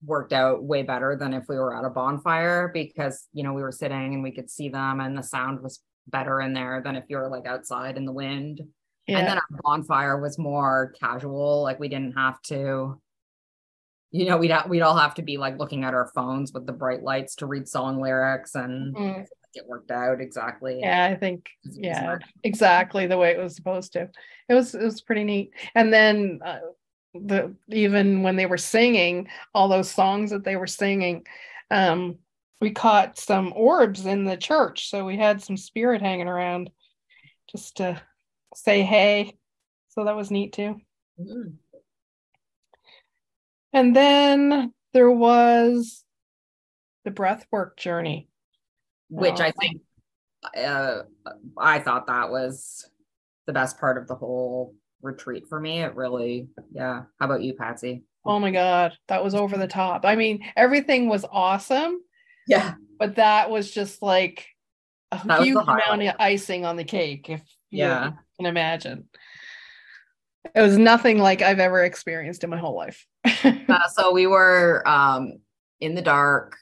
worked 0.04 0.32
out 0.32 0.64
way 0.64 0.82
better 0.82 1.16
than 1.16 1.32
if 1.32 1.44
we 1.48 1.56
were 1.56 1.76
at 1.76 1.84
a 1.84 1.90
bonfire 1.90 2.70
because 2.72 3.26
you 3.32 3.42
know 3.42 3.52
we 3.52 3.62
were 3.62 3.72
sitting 3.72 4.14
and 4.14 4.22
we 4.22 4.32
could 4.32 4.50
see 4.50 4.68
them 4.68 5.00
and 5.00 5.16
the 5.16 5.22
sound 5.22 5.60
was 5.60 5.80
better 6.08 6.40
in 6.40 6.52
there 6.52 6.80
than 6.84 6.96
if 6.96 7.04
you 7.08 7.16
were 7.16 7.28
like 7.28 7.46
outside 7.46 7.96
in 7.96 8.04
the 8.04 8.12
wind. 8.12 8.60
Yeah. 9.08 9.18
and 9.18 9.26
then 9.26 9.36
our 9.36 9.58
bonfire 9.64 10.20
was 10.20 10.38
more 10.38 10.94
casual 11.00 11.62
like 11.62 11.80
we 11.80 11.88
didn't 11.88 12.12
have 12.12 12.40
to 12.42 13.00
you 14.12 14.26
know 14.26 14.36
we'd 14.36 14.52
ha- 14.52 14.66
we'd 14.68 14.80
all 14.80 14.96
have 14.96 15.14
to 15.14 15.22
be 15.22 15.38
like 15.38 15.58
looking 15.58 15.82
at 15.82 15.92
our 15.92 16.12
phones 16.14 16.52
with 16.52 16.66
the 16.66 16.72
bright 16.72 17.02
lights 17.02 17.34
to 17.36 17.46
read 17.46 17.66
song 17.66 18.00
lyrics 18.00 18.54
and 18.54 18.94
mm. 18.94 19.26
it 19.54 19.64
worked 19.66 19.90
out 19.90 20.20
exactly. 20.20 20.78
Yeah 20.80 21.06
i 21.06 21.16
think 21.16 21.48
yeah 21.64 22.18
exactly 22.44 23.08
the 23.08 23.18
way 23.18 23.32
it 23.32 23.42
was 23.42 23.56
supposed 23.56 23.92
to. 23.94 24.08
It 24.48 24.54
was 24.54 24.74
it 24.74 24.82
was 24.82 25.00
pretty 25.00 25.24
neat. 25.24 25.50
And 25.74 25.92
then 25.92 26.40
uh, 26.44 26.58
the 27.14 27.54
even 27.68 28.22
when 28.22 28.36
they 28.36 28.46
were 28.46 28.58
singing 28.58 29.28
all 29.54 29.68
those 29.68 29.90
songs 29.90 30.30
that 30.30 30.44
they 30.44 30.56
were 30.56 30.66
singing 30.66 31.26
um 31.70 32.16
we 32.62 32.70
caught 32.70 33.18
some 33.18 33.52
orbs 33.56 34.06
in 34.06 34.24
the 34.24 34.36
church. 34.36 34.88
So 34.88 35.04
we 35.04 35.16
had 35.16 35.42
some 35.42 35.56
spirit 35.56 36.00
hanging 36.00 36.28
around 36.28 36.70
just 37.50 37.78
to 37.78 38.00
say 38.54 38.82
hey. 38.82 39.36
So 39.88 40.04
that 40.04 40.14
was 40.14 40.30
neat 40.30 40.52
too. 40.52 40.80
Mm-hmm. 41.20 41.50
and 43.74 43.94
then 43.94 44.72
there 44.94 45.10
was 45.10 46.04
the 47.04 47.10
breathwork 47.10 47.76
journey. 47.76 48.28
Which 49.10 49.40
i 49.40 49.50
think 49.50 49.82
uh, 50.56 51.02
i 51.58 51.78
thought 51.80 52.06
that 52.06 52.30
was 52.30 52.88
the 53.46 53.52
best 53.52 53.78
part 53.78 53.98
of 53.98 54.08
the 54.08 54.14
whole 54.14 54.74
retreat 55.02 55.44
for 55.48 55.60
me. 55.60 55.82
It 55.82 55.94
really, 55.94 56.48
yeah. 56.72 57.02
How 57.18 57.26
about 57.26 57.42
you, 57.42 57.54
Patsy? 57.54 58.04
Oh 58.24 58.38
my 58.38 58.50
God, 58.50 58.96
that 59.08 59.22
was 59.22 59.34
over 59.34 59.58
the 59.58 59.66
top. 59.66 60.04
I 60.04 60.14
mean, 60.14 60.44
everything 60.56 61.08
was 61.08 61.24
awesome. 61.30 62.00
Yeah. 62.46 62.74
But 62.98 63.16
that 63.16 63.50
was 63.50 63.70
just 63.70 64.00
like 64.00 64.46
a 65.10 65.20
that 65.26 65.42
huge 65.42 65.56
amount 65.56 66.02
of 66.02 66.14
icing 66.18 66.64
on 66.64 66.76
the 66.76 66.84
cake, 66.84 67.28
if 67.28 67.42
yeah. 67.70 68.06
you 68.06 68.12
can 68.38 68.46
imagine. 68.46 69.08
It 70.54 70.60
was 70.60 70.78
nothing 70.78 71.18
like 71.18 71.42
I've 71.42 71.58
ever 71.58 71.82
experienced 71.84 72.44
in 72.44 72.50
my 72.50 72.58
whole 72.58 72.76
life. 72.76 73.06
uh, 73.44 73.88
so 73.88 74.12
we 74.12 74.26
were 74.26 74.86
um, 74.86 75.38
in 75.80 75.94
the 75.94 76.02
dark 76.02 76.56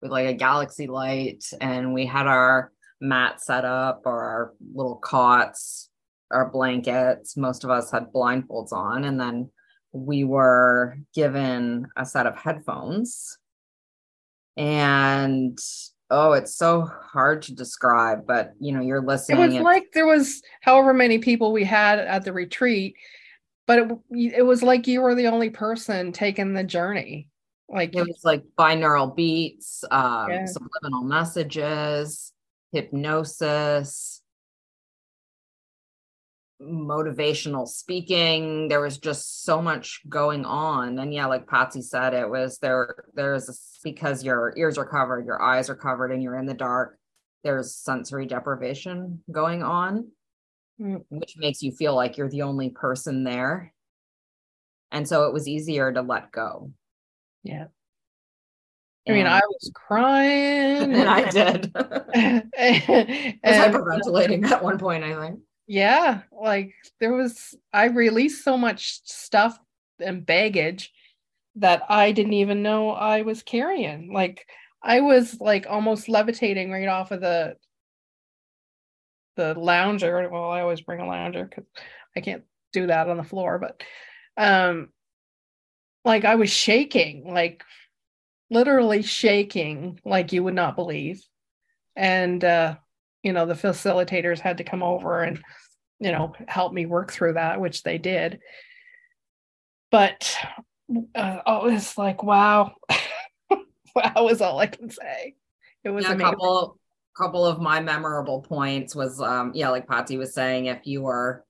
with 0.00 0.10
like 0.10 0.26
a 0.26 0.34
galaxy 0.34 0.86
light, 0.86 1.44
and 1.60 1.94
we 1.94 2.06
had 2.06 2.26
our 2.26 2.72
mat 3.00 3.40
set 3.40 3.64
up 3.64 4.02
or 4.04 4.22
our 4.22 4.52
little 4.74 4.96
cots 4.96 5.88
our 6.32 6.50
blankets. 6.50 7.36
Most 7.36 7.64
of 7.64 7.70
us 7.70 7.90
had 7.90 8.12
blindfolds 8.12 8.72
on, 8.72 9.04
and 9.04 9.20
then 9.20 9.50
we 9.92 10.24
were 10.24 10.96
given 11.14 11.86
a 11.96 12.04
set 12.04 12.26
of 12.26 12.36
headphones. 12.36 13.38
And 14.56 15.58
oh, 16.10 16.32
it's 16.32 16.56
so 16.56 16.82
hard 16.82 17.42
to 17.42 17.54
describe, 17.54 18.26
but 18.26 18.52
you 18.58 18.72
know, 18.72 18.80
you're 18.80 19.02
listening. 19.02 19.38
It 19.38 19.46
was 19.46 19.54
and- 19.56 19.64
like 19.64 19.92
there 19.92 20.06
was 20.06 20.42
however 20.62 20.92
many 20.92 21.18
people 21.18 21.52
we 21.52 21.64
had 21.64 21.98
at 21.98 22.24
the 22.24 22.32
retreat, 22.32 22.96
but 23.66 23.78
it, 23.78 23.92
it 24.10 24.46
was 24.46 24.62
like 24.62 24.86
you 24.86 25.02
were 25.02 25.14
the 25.14 25.28
only 25.28 25.50
person 25.50 26.12
taking 26.12 26.54
the 26.54 26.64
journey. 26.64 27.28
Like 27.68 27.94
it 27.94 28.02
was 28.02 28.20
like 28.22 28.42
binaural 28.58 29.14
beats, 29.16 29.82
um, 29.90 30.30
yeah. 30.30 30.44
subliminal 30.44 31.04
messages, 31.04 32.32
hypnosis 32.72 34.21
motivational 36.62 37.66
speaking 37.66 38.68
there 38.68 38.80
was 38.80 38.98
just 38.98 39.44
so 39.44 39.60
much 39.60 40.00
going 40.08 40.44
on 40.44 40.98
and 40.98 41.12
yeah 41.12 41.26
like 41.26 41.46
patsy 41.46 41.82
said 41.82 42.14
it 42.14 42.28
was 42.28 42.58
there 42.58 43.04
there's 43.14 43.48
a, 43.48 43.52
because 43.82 44.24
your 44.24 44.54
ears 44.56 44.78
are 44.78 44.86
covered 44.86 45.26
your 45.26 45.42
eyes 45.42 45.68
are 45.68 45.74
covered 45.74 46.12
and 46.12 46.22
you're 46.22 46.38
in 46.38 46.46
the 46.46 46.54
dark 46.54 46.98
there's 47.42 47.74
sensory 47.74 48.26
deprivation 48.26 49.22
going 49.30 49.62
on 49.62 50.08
mm. 50.80 51.02
which 51.08 51.34
makes 51.36 51.62
you 51.62 51.72
feel 51.72 51.94
like 51.94 52.16
you're 52.16 52.30
the 52.30 52.42
only 52.42 52.70
person 52.70 53.24
there 53.24 53.72
and 54.90 55.08
so 55.08 55.24
it 55.24 55.32
was 55.32 55.48
easier 55.48 55.92
to 55.92 56.02
let 56.02 56.30
go 56.30 56.70
yeah 57.42 57.66
I 59.08 59.10
mean, 59.10 59.26
I 59.26 59.40
was 59.40 59.72
crying, 59.74 60.94
and 60.94 61.08
I 61.08 61.28
did. 61.28 61.72
and, 62.14 62.52
I 62.56 63.36
was 63.42 63.56
hyperventilating 63.56 64.48
at 64.48 64.62
one 64.62 64.78
point. 64.78 65.02
I 65.02 65.20
think 65.20 65.40
yeah 65.72 66.20
like 66.38 66.74
there 67.00 67.14
was 67.14 67.54
i 67.72 67.86
released 67.86 68.44
so 68.44 68.58
much 68.58 69.00
stuff 69.04 69.58
and 70.00 70.26
baggage 70.26 70.92
that 71.56 71.82
i 71.88 72.12
didn't 72.12 72.34
even 72.34 72.62
know 72.62 72.90
i 72.90 73.22
was 73.22 73.42
carrying. 73.42 74.12
Like 74.12 74.46
i 74.82 75.00
was 75.00 75.40
like 75.40 75.64
almost 75.66 76.10
levitating 76.10 76.70
right 76.70 76.88
off 76.88 77.10
of 77.10 77.22
the 77.22 77.56
the 79.36 79.54
lounger. 79.58 80.28
Well 80.30 80.50
i 80.50 80.60
always 80.60 80.82
bring 80.82 81.00
a 81.00 81.06
lounger 81.06 81.46
because 81.46 81.64
i 82.14 82.20
can't 82.20 82.42
do 82.74 82.88
that 82.88 83.08
on 83.08 83.16
the 83.16 83.24
floor 83.24 83.58
but 83.58 83.82
um 84.36 84.90
like 86.04 86.26
i 86.26 86.34
was 86.34 86.50
shaking 86.50 87.32
like 87.32 87.64
literally 88.50 89.00
shaking 89.00 89.98
like 90.04 90.34
you 90.34 90.44
would 90.44 90.54
not 90.54 90.76
believe. 90.76 91.24
And 91.96 92.44
uh 92.44 92.76
you 93.22 93.32
know 93.32 93.46
the 93.46 93.54
facilitators 93.54 94.38
had 94.38 94.58
to 94.58 94.64
come 94.64 94.82
over 94.82 95.22
and 95.22 95.42
you 96.02 96.10
know, 96.10 96.32
help 96.48 96.72
me 96.72 96.86
work 96.86 97.12
through 97.12 97.34
that, 97.34 97.60
which 97.60 97.82
they 97.82 97.96
did. 97.98 98.40
But 99.90 100.36
uh, 101.14 101.38
oh, 101.46 101.68
it's 101.68 101.96
like, 101.96 102.22
wow, 102.22 102.72
wow 103.94 104.28
is 104.28 104.40
all 104.40 104.58
I 104.58 104.66
can 104.66 104.90
say. 104.90 105.36
it 105.84 105.90
was 105.90 106.04
Yeah, 106.04 106.14
a 106.14 106.18
couple 106.18 106.78
couple 107.16 107.44
of 107.44 107.60
my 107.60 107.78
memorable 107.78 108.40
points 108.40 108.96
was 108.96 109.20
um 109.20 109.52
yeah, 109.54 109.68
like 109.68 109.86
Patsy 109.86 110.16
was 110.16 110.34
saying, 110.34 110.66
if 110.66 110.80
you 110.86 111.02
were 111.02 111.44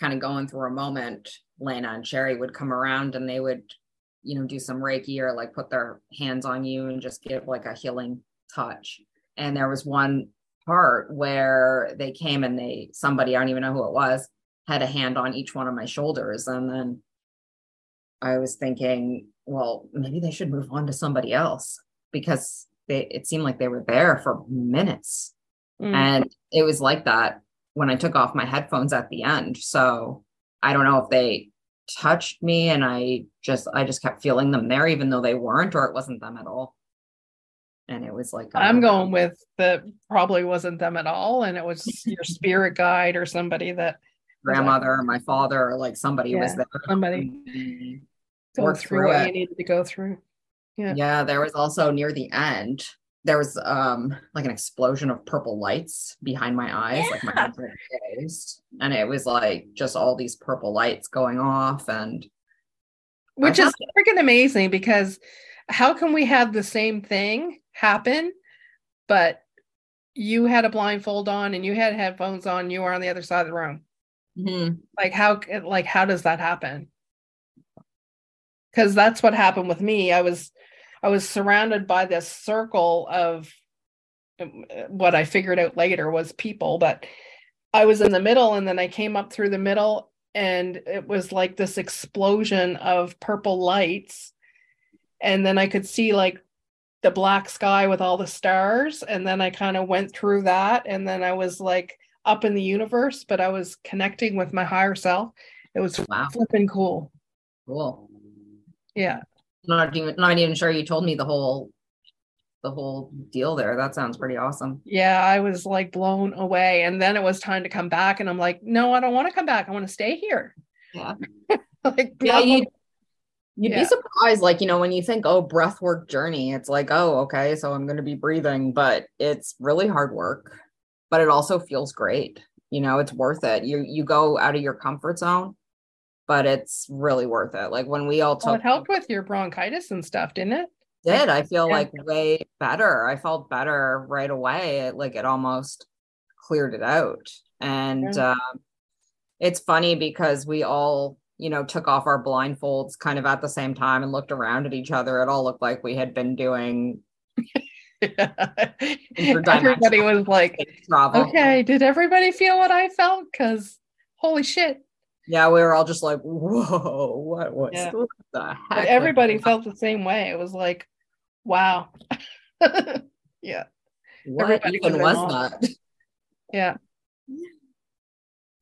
kind 0.00 0.14
of 0.14 0.20
going 0.20 0.48
through 0.48 0.68
a 0.68 0.70
moment, 0.70 1.28
Lana 1.60 1.92
and 1.92 2.06
Sherry 2.06 2.36
would 2.36 2.54
come 2.54 2.72
around 2.72 3.14
and 3.14 3.28
they 3.28 3.40
would, 3.40 3.62
you 4.22 4.38
know, 4.38 4.46
do 4.46 4.58
some 4.58 4.78
Reiki 4.78 5.18
or 5.20 5.34
like 5.34 5.52
put 5.52 5.68
their 5.68 6.00
hands 6.18 6.46
on 6.46 6.64
you 6.64 6.88
and 6.88 7.02
just 7.02 7.22
give 7.22 7.46
like 7.46 7.66
a 7.66 7.74
healing 7.74 8.22
touch. 8.54 9.00
And 9.36 9.56
there 9.56 9.68
was 9.68 9.84
one 9.84 10.28
part 10.66 11.12
where 11.12 11.94
they 11.98 12.12
came 12.12 12.44
and 12.44 12.58
they 12.58 12.90
somebody, 12.92 13.36
I 13.36 13.40
don't 13.40 13.48
even 13.48 13.62
know 13.62 13.72
who 13.72 13.86
it 13.86 13.92
was, 13.92 14.28
had 14.66 14.82
a 14.82 14.86
hand 14.86 15.18
on 15.18 15.34
each 15.34 15.54
one 15.54 15.68
of 15.68 15.74
my 15.74 15.84
shoulders. 15.84 16.46
And 16.46 16.68
then 16.68 17.02
I 18.22 18.38
was 18.38 18.56
thinking, 18.56 19.28
well, 19.46 19.88
maybe 19.92 20.20
they 20.20 20.30
should 20.30 20.50
move 20.50 20.68
on 20.70 20.86
to 20.86 20.92
somebody 20.92 21.32
else 21.32 21.80
because 22.12 22.66
they 22.88 23.06
it 23.10 23.26
seemed 23.26 23.44
like 23.44 23.58
they 23.58 23.68
were 23.68 23.84
there 23.86 24.18
for 24.18 24.44
minutes. 24.48 25.34
Mm. 25.80 25.94
And 25.94 26.36
it 26.52 26.62
was 26.62 26.80
like 26.80 27.04
that 27.04 27.42
when 27.74 27.90
I 27.90 27.96
took 27.96 28.14
off 28.14 28.34
my 28.34 28.44
headphones 28.44 28.92
at 28.92 29.10
the 29.10 29.22
end. 29.24 29.58
So 29.58 30.24
I 30.62 30.72
don't 30.72 30.84
know 30.84 31.02
if 31.02 31.10
they 31.10 31.50
touched 31.98 32.42
me 32.42 32.70
and 32.70 32.84
I 32.84 33.24
just 33.42 33.68
I 33.74 33.84
just 33.84 34.00
kept 34.00 34.22
feeling 34.22 34.50
them 34.50 34.68
there 34.68 34.86
even 34.86 35.10
though 35.10 35.20
they 35.20 35.34
weren't 35.34 35.74
or 35.74 35.84
it 35.84 35.94
wasn't 35.94 36.20
them 36.20 36.36
at 36.38 36.46
all. 36.46 36.74
And 37.88 38.04
it 38.04 38.14
was 38.14 38.32
like 38.32 38.48
I'm 38.54 38.78
uh, 38.78 38.80
going 38.80 39.10
with 39.10 39.36
that 39.58 39.84
probably 40.08 40.42
wasn't 40.42 40.78
them 40.78 40.96
at 40.96 41.06
all, 41.06 41.42
and 41.44 41.56
it 41.58 41.64
was 41.64 42.04
your 42.06 42.24
spirit 42.24 42.76
guide 42.76 43.14
or 43.16 43.26
somebody 43.26 43.72
that 43.72 43.96
grandmother 44.44 44.90
or 44.90 45.02
my 45.02 45.18
father 45.20 45.68
or 45.68 45.76
like 45.76 45.96
somebody 45.96 46.34
was 46.34 46.54
there. 46.54 46.66
somebody 46.86 47.30
Mm, 47.48 48.00
go 48.56 48.62
work 48.64 48.78
through 48.78 49.08
what 49.08 49.20
it. 49.22 49.26
you 49.26 49.32
needed 49.32 49.56
to 49.56 49.64
go 49.64 49.84
through. 49.84 50.18
Yeah. 50.76 50.94
Yeah, 50.96 51.24
there 51.24 51.40
was 51.40 51.52
also 51.52 51.90
near 51.90 52.12
the 52.12 52.30
end, 52.32 52.86
there 53.24 53.38
was 53.38 53.58
um 53.64 54.14
like 54.34 54.44
an 54.44 54.50
explosion 54.50 55.10
of 55.10 55.24
purple 55.24 55.58
lights 55.58 56.16
behind 56.22 56.56
my 56.56 56.76
eyes, 56.76 57.04
like 57.10 57.24
my 57.24 57.32
eyes 57.36 57.56
were. 57.56 57.72
And 58.80 58.92
it 58.92 59.08
was 59.08 59.26
like 59.26 59.68
just 59.74 59.96
all 59.96 60.14
these 60.14 60.36
purple 60.36 60.72
lights 60.72 61.08
going 61.08 61.38
off 61.38 61.88
and 61.88 62.26
Which 63.34 63.58
is 63.58 63.72
freaking 63.96 64.20
amazing 64.20 64.70
because 64.70 65.18
how 65.68 65.94
can 65.94 66.12
we 66.12 66.26
have 66.26 66.52
the 66.52 66.62
same 66.62 67.00
thing 67.00 67.58
happen, 67.74 68.32
but 69.08 69.42
you 70.14 70.46
had 70.46 70.64
a 70.64 70.70
blindfold 70.70 71.28
on 71.28 71.54
and 71.54 71.64
you 71.66 71.74
had 71.74 71.94
headphones 71.94 72.46
on, 72.46 72.70
you 72.70 72.82
were 72.82 72.94
on 72.94 73.02
the 73.02 73.10
other 73.10 73.22
side 73.22 73.42
of 73.42 73.48
the 73.48 73.54
room. 73.54 73.82
Mhm. 74.38 74.80
like 74.98 75.12
how 75.12 75.40
like 75.64 75.86
how 75.86 76.04
does 76.06 76.22
that 76.22 76.40
happen 76.40 76.88
because 78.70 78.94
that's 78.94 79.22
what 79.22 79.34
happened 79.34 79.68
with 79.68 79.80
me 79.80 80.12
i 80.12 80.22
was 80.22 80.50
i 81.02 81.08
was 81.08 81.28
surrounded 81.28 81.86
by 81.86 82.04
this 82.04 82.28
circle 82.28 83.06
of 83.10 83.52
um, 84.40 84.64
what 84.88 85.14
i 85.14 85.24
figured 85.24 85.58
out 85.58 85.76
later 85.76 86.10
was 86.10 86.32
people 86.32 86.78
but 86.78 87.06
i 87.72 87.84
was 87.84 88.00
in 88.00 88.12
the 88.12 88.20
middle 88.20 88.54
and 88.54 88.66
then 88.66 88.78
i 88.78 88.88
came 88.88 89.16
up 89.16 89.32
through 89.32 89.50
the 89.50 89.58
middle 89.58 90.10
and 90.34 90.76
it 90.86 91.06
was 91.06 91.30
like 91.30 91.56
this 91.56 91.78
explosion 91.78 92.76
of 92.76 93.18
purple 93.20 93.60
lights 93.60 94.32
and 95.20 95.46
then 95.46 95.58
i 95.58 95.66
could 95.68 95.86
see 95.86 96.12
like 96.12 96.40
the 97.04 97.10
black 97.10 97.50
sky 97.50 97.86
with 97.86 98.00
all 98.00 98.16
the 98.16 98.26
stars 98.26 99.02
and 99.02 99.26
then 99.26 99.38
i 99.42 99.50
kind 99.50 99.76
of 99.76 99.86
went 99.86 100.10
through 100.10 100.40
that 100.42 100.82
and 100.86 101.06
then 101.06 101.22
i 101.22 101.32
was 101.32 101.60
like 101.60 101.98
up 102.24 102.46
in 102.46 102.54
the 102.54 102.62
universe 102.62 103.24
but 103.24 103.42
i 103.42 103.48
was 103.48 103.76
connecting 103.84 104.36
with 104.36 104.54
my 104.54 104.64
higher 104.64 104.94
self 104.94 105.30
it 105.74 105.80
was 105.80 106.00
wow, 106.08 106.26
flipping 106.32 106.66
cool 106.66 107.12
cool. 107.66 108.08
yeah 108.94 109.20
Not 109.66 109.94
even 109.94 110.14
not 110.16 110.38
even 110.38 110.54
sure 110.54 110.70
you 110.70 110.84
told 110.86 111.04
me 111.04 111.14
the 111.14 111.26
whole 111.26 111.70
the 112.62 112.70
whole 112.70 113.10
deal 113.30 113.54
there. 113.54 113.76
That 113.76 113.94
sounds 113.94 114.16
pretty 114.16 114.38
awesome. 114.38 114.80
yeah 114.86 115.22
i 115.22 115.40
was 115.40 115.66
like 115.66 115.92
blown 115.92 116.32
away 116.32 116.84
and 116.84 117.02
then 117.02 117.18
it 117.18 117.22
was 117.22 117.38
time 117.38 117.64
to 117.64 117.68
come 117.68 117.90
back 117.90 118.20
and 118.20 118.30
i'm 118.30 118.38
like 118.38 118.62
no 118.62 118.94
i 118.94 119.00
don't 119.00 119.12
want 119.12 119.28
to 119.28 119.34
come 119.34 119.44
back 119.44 119.68
i 119.68 119.72
want 119.72 119.86
to 119.86 119.92
stay 119.92 120.16
here 120.16 120.54
Yeah. 120.94 121.14
like 121.84 122.14
Yeah, 122.22 122.38
you 122.38 122.64
You'd 123.56 123.70
Yeah. 123.72 123.80
be 123.80 123.84
surprised, 123.84 124.42
like, 124.42 124.60
you 124.60 124.66
know, 124.66 124.80
when 124.80 124.92
you 124.92 125.02
think, 125.02 125.24
oh, 125.26 125.46
breathwork 125.46 126.08
journey, 126.08 126.52
it's 126.52 126.68
like, 126.68 126.88
oh, 126.90 127.20
okay, 127.20 127.54
so 127.54 127.72
I'm 127.72 127.86
going 127.86 127.96
to 127.98 128.02
be 128.02 128.16
breathing, 128.16 128.72
but 128.72 129.06
it's 129.18 129.54
really 129.60 129.86
hard 129.86 130.12
work, 130.12 130.58
but 131.10 131.20
it 131.20 131.28
also 131.28 131.58
feels 131.60 131.92
great. 131.92 132.40
You 132.70 132.80
know, 132.80 132.98
it's 132.98 133.12
worth 133.12 133.44
it. 133.44 133.64
You 133.64 133.84
you 133.86 134.04
go 134.04 134.36
out 134.38 134.56
of 134.56 134.62
your 134.62 134.74
comfort 134.74 135.18
zone, 135.20 135.54
but 136.26 136.46
it's 136.46 136.86
really 136.90 137.26
worth 137.26 137.54
it. 137.54 137.70
Like 137.70 137.86
when 137.86 138.06
we 138.08 138.20
all 138.22 138.40
well, 138.42 138.54
took 138.54 138.60
it 138.60 138.62
helped 138.62 138.88
with 138.88 139.06
your 139.08 139.22
bronchitis 139.22 139.90
and 139.92 140.04
stuff 140.04 140.34
didn't 140.34 140.54
it 140.54 140.68
did, 141.04 141.28
I 141.28 141.42
feel 141.42 141.68
Yeah. 141.68 141.74
like 141.74 141.92
way 141.92 142.40
better. 142.58 143.06
I 143.06 143.16
felt 143.16 143.50
better 143.50 144.04
right 144.08 144.30
away. 144.30 144.80
It, 144.80 144.94
like 144.96 145.16
it 145.16 145.24
almost 145.24 145.86
cleared 146.48 146.74
it 146.74 146.82
out. 146.82 147.28
And 147.60 148.16
Yeah. 148.16 148.30
um, 148.30 148.60
it's 149.40 149.60
funny 149.60 149.94
because 149.96 150.46
we 150.46 150.62
all, 150.62 151.18
you 151.44 151.50
know, 151.50 151.62
took 151.62 151.86
off 151.88 152.06
our 152.06 152.24
blindfolds 152.24 152.98
kind 152.98 153.18
of 153.18 153.26
at 153.26 153.42
the 153.42 153.48
same 153.50 153.74
time 153.74 154.02
and 154.02 154.10
looked 154.10 154.32
around 154.32 154.64
at 154.64 154.72
each 154.72 154.90
other. 154.90 155.22
It 155.22 155.28
all 155.28 155.44
looked 155.44 155.60
like 155.60 155.84
we 155.84 155.94
had 155.94 156.14
been 156.14 156.36
doing 156.36 157.00
everybody 159.18 160.00
was 160.00 160.26
like 160.26 160.56
travel. 160.88 161.22
okay 161.28 161.62
did 161.62 161.82
everybody 161.82 162.32
feel 162.32 162.56
what 162.58 162.70
i 162.70 162.88
felt 162.90 163.24
because 163.30 163.78
holy 164.16 164.42
shit 164.42 164.82
Yeah, 165.26 165.48
we 165.48 165.60
were 165.60 165.72
all 165.74 165.84
just 165.84 166.02
like, 166.02 166.20
whoa, 166.20 167.16
what 167.16 167.54
was 167.54 167.70
Yeah. 167.72 167.90
what 167.92 168.08
the 168.32 168.54
heck? 168.70 168.86
everybody 168.88 169.38
felt 169.38 169.64
the 169.64 169.74
same 169.76 170.04
way 170.04 170.28
it 170.30 170.38
was 170.38 170.52
like 170.52 170.86
wow 171.44 171.88
yeah 173.42 173.64
what 174.26 174.44
everybody 174.44 174.76
even 174.82 175.00
was 175.00 175.16
was 175.16 175.50
that? 175.60 175.68
yeah 176.52 176.76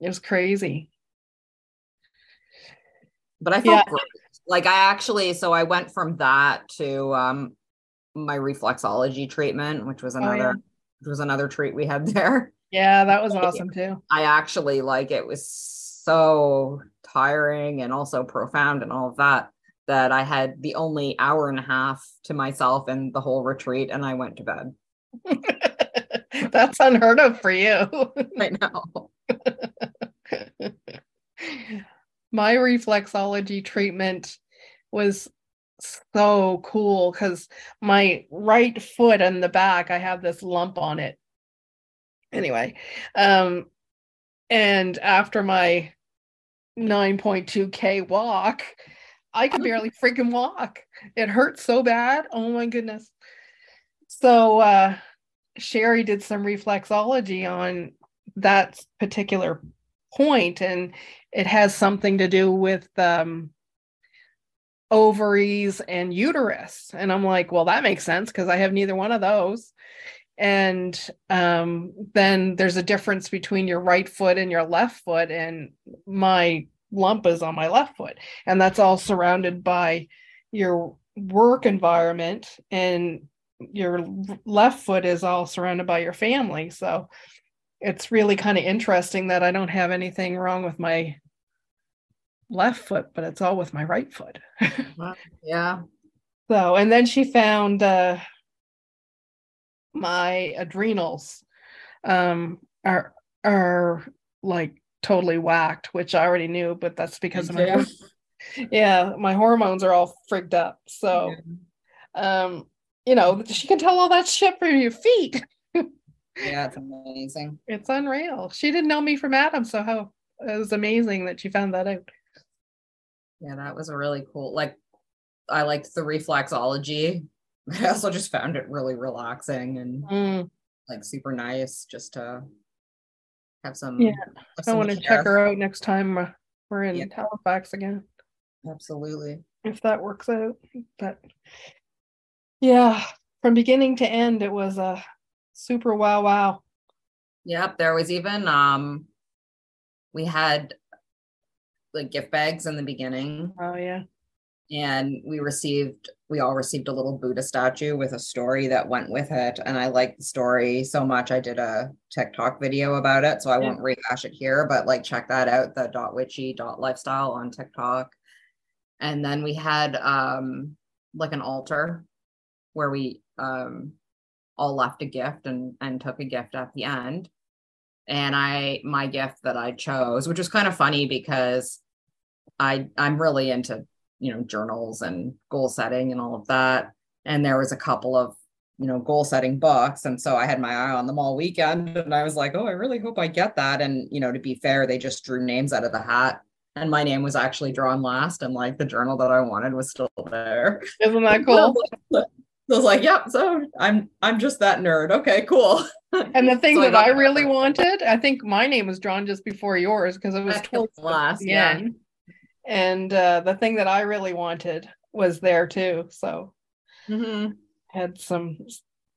it 0.01 0.09
was 0.09 0.19
crazy 0.19 0.89
but 3.43 3.53
I 3.53 3.61
felt 3.61 3.67
Yeah. 3.67 3.83
great. 3.85 4.03
Like 4.47 4.67
I 4.67 4.91
actually, 4.91 5.35
so 5.35 5.53
I 5.53 5.63
went 5.65 5.93
from 5.93 6.17
that 6.17 6.69
to 6.79 7.15
um 7.15 7.57
my 8.15 8.39
reflexology 8.39 9.29
treatment, 9.31 9.87
which 9.87 10.03
was 10.03 10.15
Oh, 10.17 10.21
yeah. 10.21 10.29
another 10.35 10.55
which 11.01 11.09
was 11.09 11.21
another 11.21 11.49
treat 11.49 11.75
we 11.75 11.87
had 11.87 12.07
there. 12.15 12.53
yeah 12.71 13.05
that 13.05 13.23
was 13.23 13.35
awesome 13.35 13.71
too 13.71 14.03
I 14.11 14.25
actually 14.25 14.81
like 14.83 15.11
it 15.11 15.27
was 15.27 15.47
so 15.49 16.83
tiring 17.13 17.83
and 17.83 17.93
also 17.93 18.25
profound 18.25 18.83
and 18.83 18.93
all 18.93 19.09
of 19.11 19.17
that 19.17 19.51
that 19.89 20.13
I 20.13 20.23
had 20.23 20.63
the 20.63 20.77
only 20.77 21.17
hour 21.19 21.49
and 21.49 21.59
a 21.59 21.63
half 21.63 22.07
to 22.25 22.35
myself 22.35 22.89
in 22.89 23.13
the 23.13 23.21
whole 23.21 23.43
retreat 23.43 23.91
and 23.93 24.05
I 24.05 24.15
went 24.15 24.37
to 24.39 24.45
bed. 24.45 24.75
that's 26.53 26.81
unheard 26.81 27.21
of 27.21 27.41
for 27.41 27.51
you 27.51 27.89
I 28.41 28.51
know. 28.61 29.11
My 32.33 32.55
reflexology 32.57 33.65
treatment 33.65 34.39
was 34.91 35.29
so 36.15 36.61
cool 36.65 37.13
because 37.13 37.49
my 37.81 38.25
right 38.31 38.81
foot 38.81 39.21
in 39.21 39.41
the 39.41 39.49
back 39.49 39.91
i 39.91 39.99
have 39.99 40.23
this 40.23 40.43
lump 40.43 40.79
on 40.79 40.99
it. 40.99 41.19
Anyway 42.33 42.75
um 43.17 43.67
and 44.49 44.99
after 44.99 45.43
my 45.43 45.93
9.2k 46.79 48.09
walk 48.09 48.63
i 49.35 49.49
could 49.49 49.63
barely 49.63 49.91
freaking 50.03 50.31
walk. 50.31 50.81
It 51.17 51.29
hurt 51.29 51.59
so 51.59 51.83
bad. 51.83 52.27
Oh 52.33 52.51
my 52.51 52.67
goodness. 52.67 53.11
So 54.09 54.61
uh 54.61 54.97
sherry 55.59 56.05
did 56.05 56.23
some 56.23 56.45
reflexology 56.45 57.51
on 57.51 57.93
that 58.37 58.81
particular 58.99 59.61
point 60.17 60.61
and 60.61 60.95
it 61.33 61.47
has 61.47 61.75
something 61.75 62.19
to 62.19 62.29
do 62.29 62.51
with 62.51 62.89
um 62.99 63.51
ovaries 64.91 65.81
and 65.81 66.13
uterus. 66.13 66.91
And 66.95 67.13
i'm 67.13 67.25
like 67.25 67.51
well 67.51 67.65
that 67.67 67.83
makes 67.83 68.05
sense 68.05 68.31
because 68.31 68.49
i 68.49 68.57
have 68.57 68.73
neither 68.73 68.95
one 68.95 69.13
of 69.13 69.21
those. 69.21 69.73
And 70.39 70.99
um 71.31 71.93
then 72.15 72.57
there's 72.57 72.77
a 72.77 72.83
difference 72.83 73.29
between 73.29 73.69
your 73.69 73.81
right 73.81 74.09
foot 74.09 74.39
and 74.39 74.51
your 74.51 74.65
left 74.65 75.03
foot 75.05 75.31
and 75.31 75.71
my 76.07 76.67
lump 76.93 77.27
is 77.27 77.43
on 77.43 77.55
my 77.55 77.69
left 77.69 77.97
foot. 77.97 78.19
And 78.47 78.61
that's 78.61 78.79
all 78.79 78.99
surrounded 78.99 79.65
by 79.65 80.09
your 80.51 80.97
work 81.17 81.67
environment 81.67 82.49
and 82.71 83.23
your 83.73 84.05
left 84.45 84.85
foot 84.85 85.05
is 85.05 85.23
all 85.25 85.47
surrounded 85.47 85.87
by 85.87 86.01
your 86.01 86.13
family. 86.13 86.71
So 86.71 87.09
it's 87.83 88.13
really 88.13 88.37
kind 88.37 88.57
of 88.57 88.65
interesting 88.65 89.29
that 89.29 89.43
I 89.43 89.51
don't 89.51 89.69
have 89.69 89.91
anything 89.91 90.37
wrong 90.37 90.63
with 90.63 90.79
my 90.79 91.17
left 92.49 92.85
foot, 92.87 93.09
but 93.15 93.25
it's 93.25 93.41
all 93.41 93.57
with 93.57 93.75
my 93.75 93.85
right 93.85 94.13
foot. 94.13 94.39
Yeah. 95.43 95.83
so, 96.49 96.77
and 96.77 96.91
then 96.93 97.07
she 97.07 97.25
found 97.25 97.83
uh, 97.83 98.19
my 99.93 100.55
adrenals 100.57 101.45
um, 102.05 102.59
are 102.85 103.15
are 103.45 104.07
like 104.43 104.81
totally 105.03 105.39
whacked, 105.39 105.93
which 105.93 106.15
I 106.15 106.25
already 106.25 106.49
knew, 106.49 106.77
but 106.77 106.95
that's 106.95 107.19
because 107.19 107.49
of 107.49 107.57
my 107.57 107.67
Yeah. 107.67 107.85
yeah, 108.71 109.13
my 109.19 109.33
hormones 109.35 109.83
are 109.83 109.93
all 109.93 110.15
frigged 110.31 110.55
up. 110.55 110.79
So, 110.87 111.35
um, 112.15 112.67
you 113.05 113.17
know, 113.17 113.43
she 113.47 113.67
can 113.67 113.79
tell 113.79 113.99
all 113.99 114.09
that 114.11 114.29
shit 114.29 114.59
from 114.61 114.77
your 114.77 114.93
feet. 114.93 115.45
Yeah, 116.37 116.67
it's 116.67 116.77
amazing. 116.77 117.59
It's 117.67 117.89
unreal. 117.89 118.51
She 118.51 118.71
didn't 118.71 118.89
know 118.89 119.01
me 119.01 119.17
from 119.17 119.35
Adam, 119.35 119.65
so 119.65 119.83
how 119.83 120.13
it 120.41 120.59
was 120.59 120.73
amazing 120.73 121.27
that 121.27 121.41
she 121.41 121.49
found 121.51 121.75
that 121.75 121.87
out. 121.87 122.09
Yeah, 123.41 123.57
that 123.57 123.75
was 123.75 123.89
a 123.89 123.97
really 123.97 124.25
cool. 124.33 124.55
Like, 124.55 124.77
I 125.49 125.63
liked 125.63 125.95
the 125.95 126.01
reflexology. 126.01 127.27
I 127.81 127.89
also 127.89 128.11
just 128.11 128.33
found 128.33 128.57
it 128.57 128.69
really 128.69 128.95
relaxing 128.95 129.79
and 129.79 130.05
Mm, 130.05 130.51
like 130.89 131.05
super 131.05 131.33
nice 131.33 131.85
just 131.85 132.15
to 132.15 132.43
have 133.65 133.77
some. 133.77 134.01
Yeah, 134.01 134.13
have 134.59 134.69
I 134.69 134.75
want 134.75 134.91
to 134.91 134.97
check 135.01 135.25
her 135.25 135.47
out 135.47 135.59
next 135.59 135.81
time 135.81 136.35
we're 136.71 136.85
in 136.85 136.97
Yeah. 136.97 137.05
Halifax 137.15 137.73
again, 137.75 138.03
Absolutely. 138.69 139.45
if 139.65 139.81
that 139.83 140.03
works 140.03 140.29
out. 140.29 140.57
But 140.99 141.19
yeah, 142.61 143.05
from 143.43 143.55
beginning 143.55 143.97
to 143.97 144.07
end, 144.09 144.43
it 144.43 144.51
was 144.51 144.79
a 144.79 145.05
super 145.63 145.95
wow 145.95 146.23
wow. 146.23 146.63
Yep. 147.45 147.79
There 147.79 147.95
was 147.95 148.11
even 148.11 148.49
um 148.49 149.07
we 150.13 150.25
had 150.25 150.75
like 151.95 152.11
gift 152.11 152.31
bags 152.31 152.67
in 152.67 152.77
the 152.77 152.83
beginning 152.83 153.53
Oh 153.61 153.77
yeah. 153.77 154.03
and 154.71 155.23
we 155.27 155.39
received 155.39 156.09
we 156.29 156.41
all 156.41 156.55
received 156.55 156.89
a 156.89 156.93
little 156.93 157.17
Buddha 157.19 157.43
statue 157.43 157.97
with 157.97 158.13
a 158.13 158.19
story 158.19 158.67
that 158.69 158.89
went 158.89 159.11
with 159.11 159.31
it. 159.31 159.59
And 159.67 159.79
I 159.79 159.89
liked 159.89 160.19
the 160.19 160.25
story 160.25 160.83
so 160.83 161.05
much 161.05 161.31
I 161.31 161.41
did 161.41 161.59
a 161.59 161.91
TikTok 162.11 162.59
video 162.61 162.95
about 162.95 163.23
it. 163.25 163.43
So 163.43 163.51
I 163.51 163.59
Yeah. 163.61 163.67
won't 163.69 163.81
rehash 163.83 164.25
it 164.25 164.33
here, 164.33 164.67
but 164.69 164.87
like 164.87 165.05
check 165.05 165.29
that 165.29 165.47
out, 165.49 165.75
the 165.75 165.89
dot 165.93 166.15
witchy 166.15 166.55
dot 166.55 166.81
lifestyle 166.81 167.33
on 167.33 167.51
TikTok. 167.51 168.11
And 169.01 169.25
then 169.25 169.43
we 169.45 169.55
had 169.55 169.95
um 169.97 170.77
like 171.15 171.33
an 171.33 171.43
altar 171.43 172.05
where 172.73 172.91
we 172.91 173.21
um 173.39 173.93
all 174.57 174.75
left 174.75 175.03
a 175.03 175.07
gift 175.07 175.47
and 175.47 175.75
and 175.81 176.01
took 176.01 176.21
a 176.21 176.25
gift 176.25 176.55
at 176.55 176.73
the 176.75 176.85
end. 176.85 177.29
And 178.09 178.35
I 178.35 178.81
my 178.85 179.07
gift 179.07 179.39
that 179.45 179.57
I 179.57 179.73
chose, 179.73 180.29
which 180.29 180.39
was 180.39 180.49
kind 180.49 180.69
of 180.69 180.77
funny 180.77 181.07
because 181.07 181.81
I 182.59 182.89
I'm 182.97 183.21
really 183.21 183.51
into 183.51 183.87
you 184.19 184.33
know 184.33 184.43
journals 184.43 185.03
and 185.03 185.35
goal 185.51 185.69
setting 185.69 186.13
and 186.13 186.21
all 186.21 186.35
of 186.35 186.47
that. 186.47 186.93
And 187.25 187.45
there 187.45 187.59
was 187.59 187.73
a 187.73 187.77
couple 187.77 188.17
of 188.17 188.37
you 188.79 188.87
know 188.87 188.99
goal 188.99 189.25
setting 189.25 189.59
books. 189.59 190.05
And 190.05 190.21
so 190.21 190.37
i 190.37 190.47
had 190.47 190.61
my 190.61 190.75
eye 190.75 190.91
on 190.91 191.07
them 191.07 191.19
all 191.19 191.37
weekend 191.37 191.97
and 191.97 192.15
i 192.15 192.23
was 192.23 192.37
like 192.37 192.55
oh 192.55 192.67
i 192.67 192.73
really 192.73 192.99
hope 192.99 193.19
i 193.19 193.27
get 193.27 193.57
that. 193.57 193.81
And 193.81 194.09
you 194.11 194.21
know 194.21 194.33
to 194.33 194.39
be 194.39 194.57
fair 194.57 194.87
they 194.87 194.99
just 194.99 195.25
drew 195.25 195.45
names 195.45 195.73
out 195.73 195.85
of 195.85 195.93
the 195.93 196.03
hat. 196.03 196.43
And 196.75 196.91
my 196.91 197.03
name 197.05 197.23
was 197.23 197.37
actually 197.37 197.73
drawn 197.73 198.01
last 198.01 198.43
and 198.43 198.55
like 198.55 198.79
the 198.79 198.85
journal 198.87 199.17
that 199.19 199.31
i 199.31 199.41
wanted 199.41 199.75
was 199.75 199.91
still 199.91 200.11
there. 200.31 200.83
Isn't 201.01 201.23
that 201.23 201.45
cool? 201.47 201.75
So 202.69 202.75
i 202.77 202.79
was 202.79 202.85
like 202.85 203.03
yep 203.03 203.29
so 203.29 203.65
i'm 203.79 204.09
i'm 204.23 204.39
just 204.39 204.61
that 204.61 204.79
nerd 204.81 205.11
okay 205.11 205.43
cool 205.47 205.85
And 206.35 206.47
the 206.47 206.59
thing 206.59 206.77
So 206.77 206.83
that 206.83 206.93
got 206.93 207.07
I 207.07 207.09
really 207.13 207.47
one. 207.47 207.55
wanted, 207.55 208.03
I 208.03 208.19
think 208.19 208.45
my 208.45 208.67
name 208.67 208.87
was 208.87 208.99
drawn 208.99 209.25
just 209.27 209.47
before 209.47 209.79
yours 209.79 210.17
because 210.19 210.35
it 210.35 210.45
was 210.45 210.57
That 210.57 210.65
towards 210.65 210.93
was 210.99 211.05
last, 211.07 211.39
the 211.39 211.47
yeah. 211.53 211.71
end. 211.71 211.95
And 212.69 213.11
uh, 213.15 213.41
the 213.41 213.55
thing 213.55 213.77
that 213.77 213.89
I 213.89 214.03
really 214.03 214.35
wanted 214.35 214.87
was 215.15 215.41
there 215.41 215.67
too. 215.67 216.09
So 216.11 216.53
Mhm. 217.09 217.57
had 217.89 218.21
some 218.21 218.59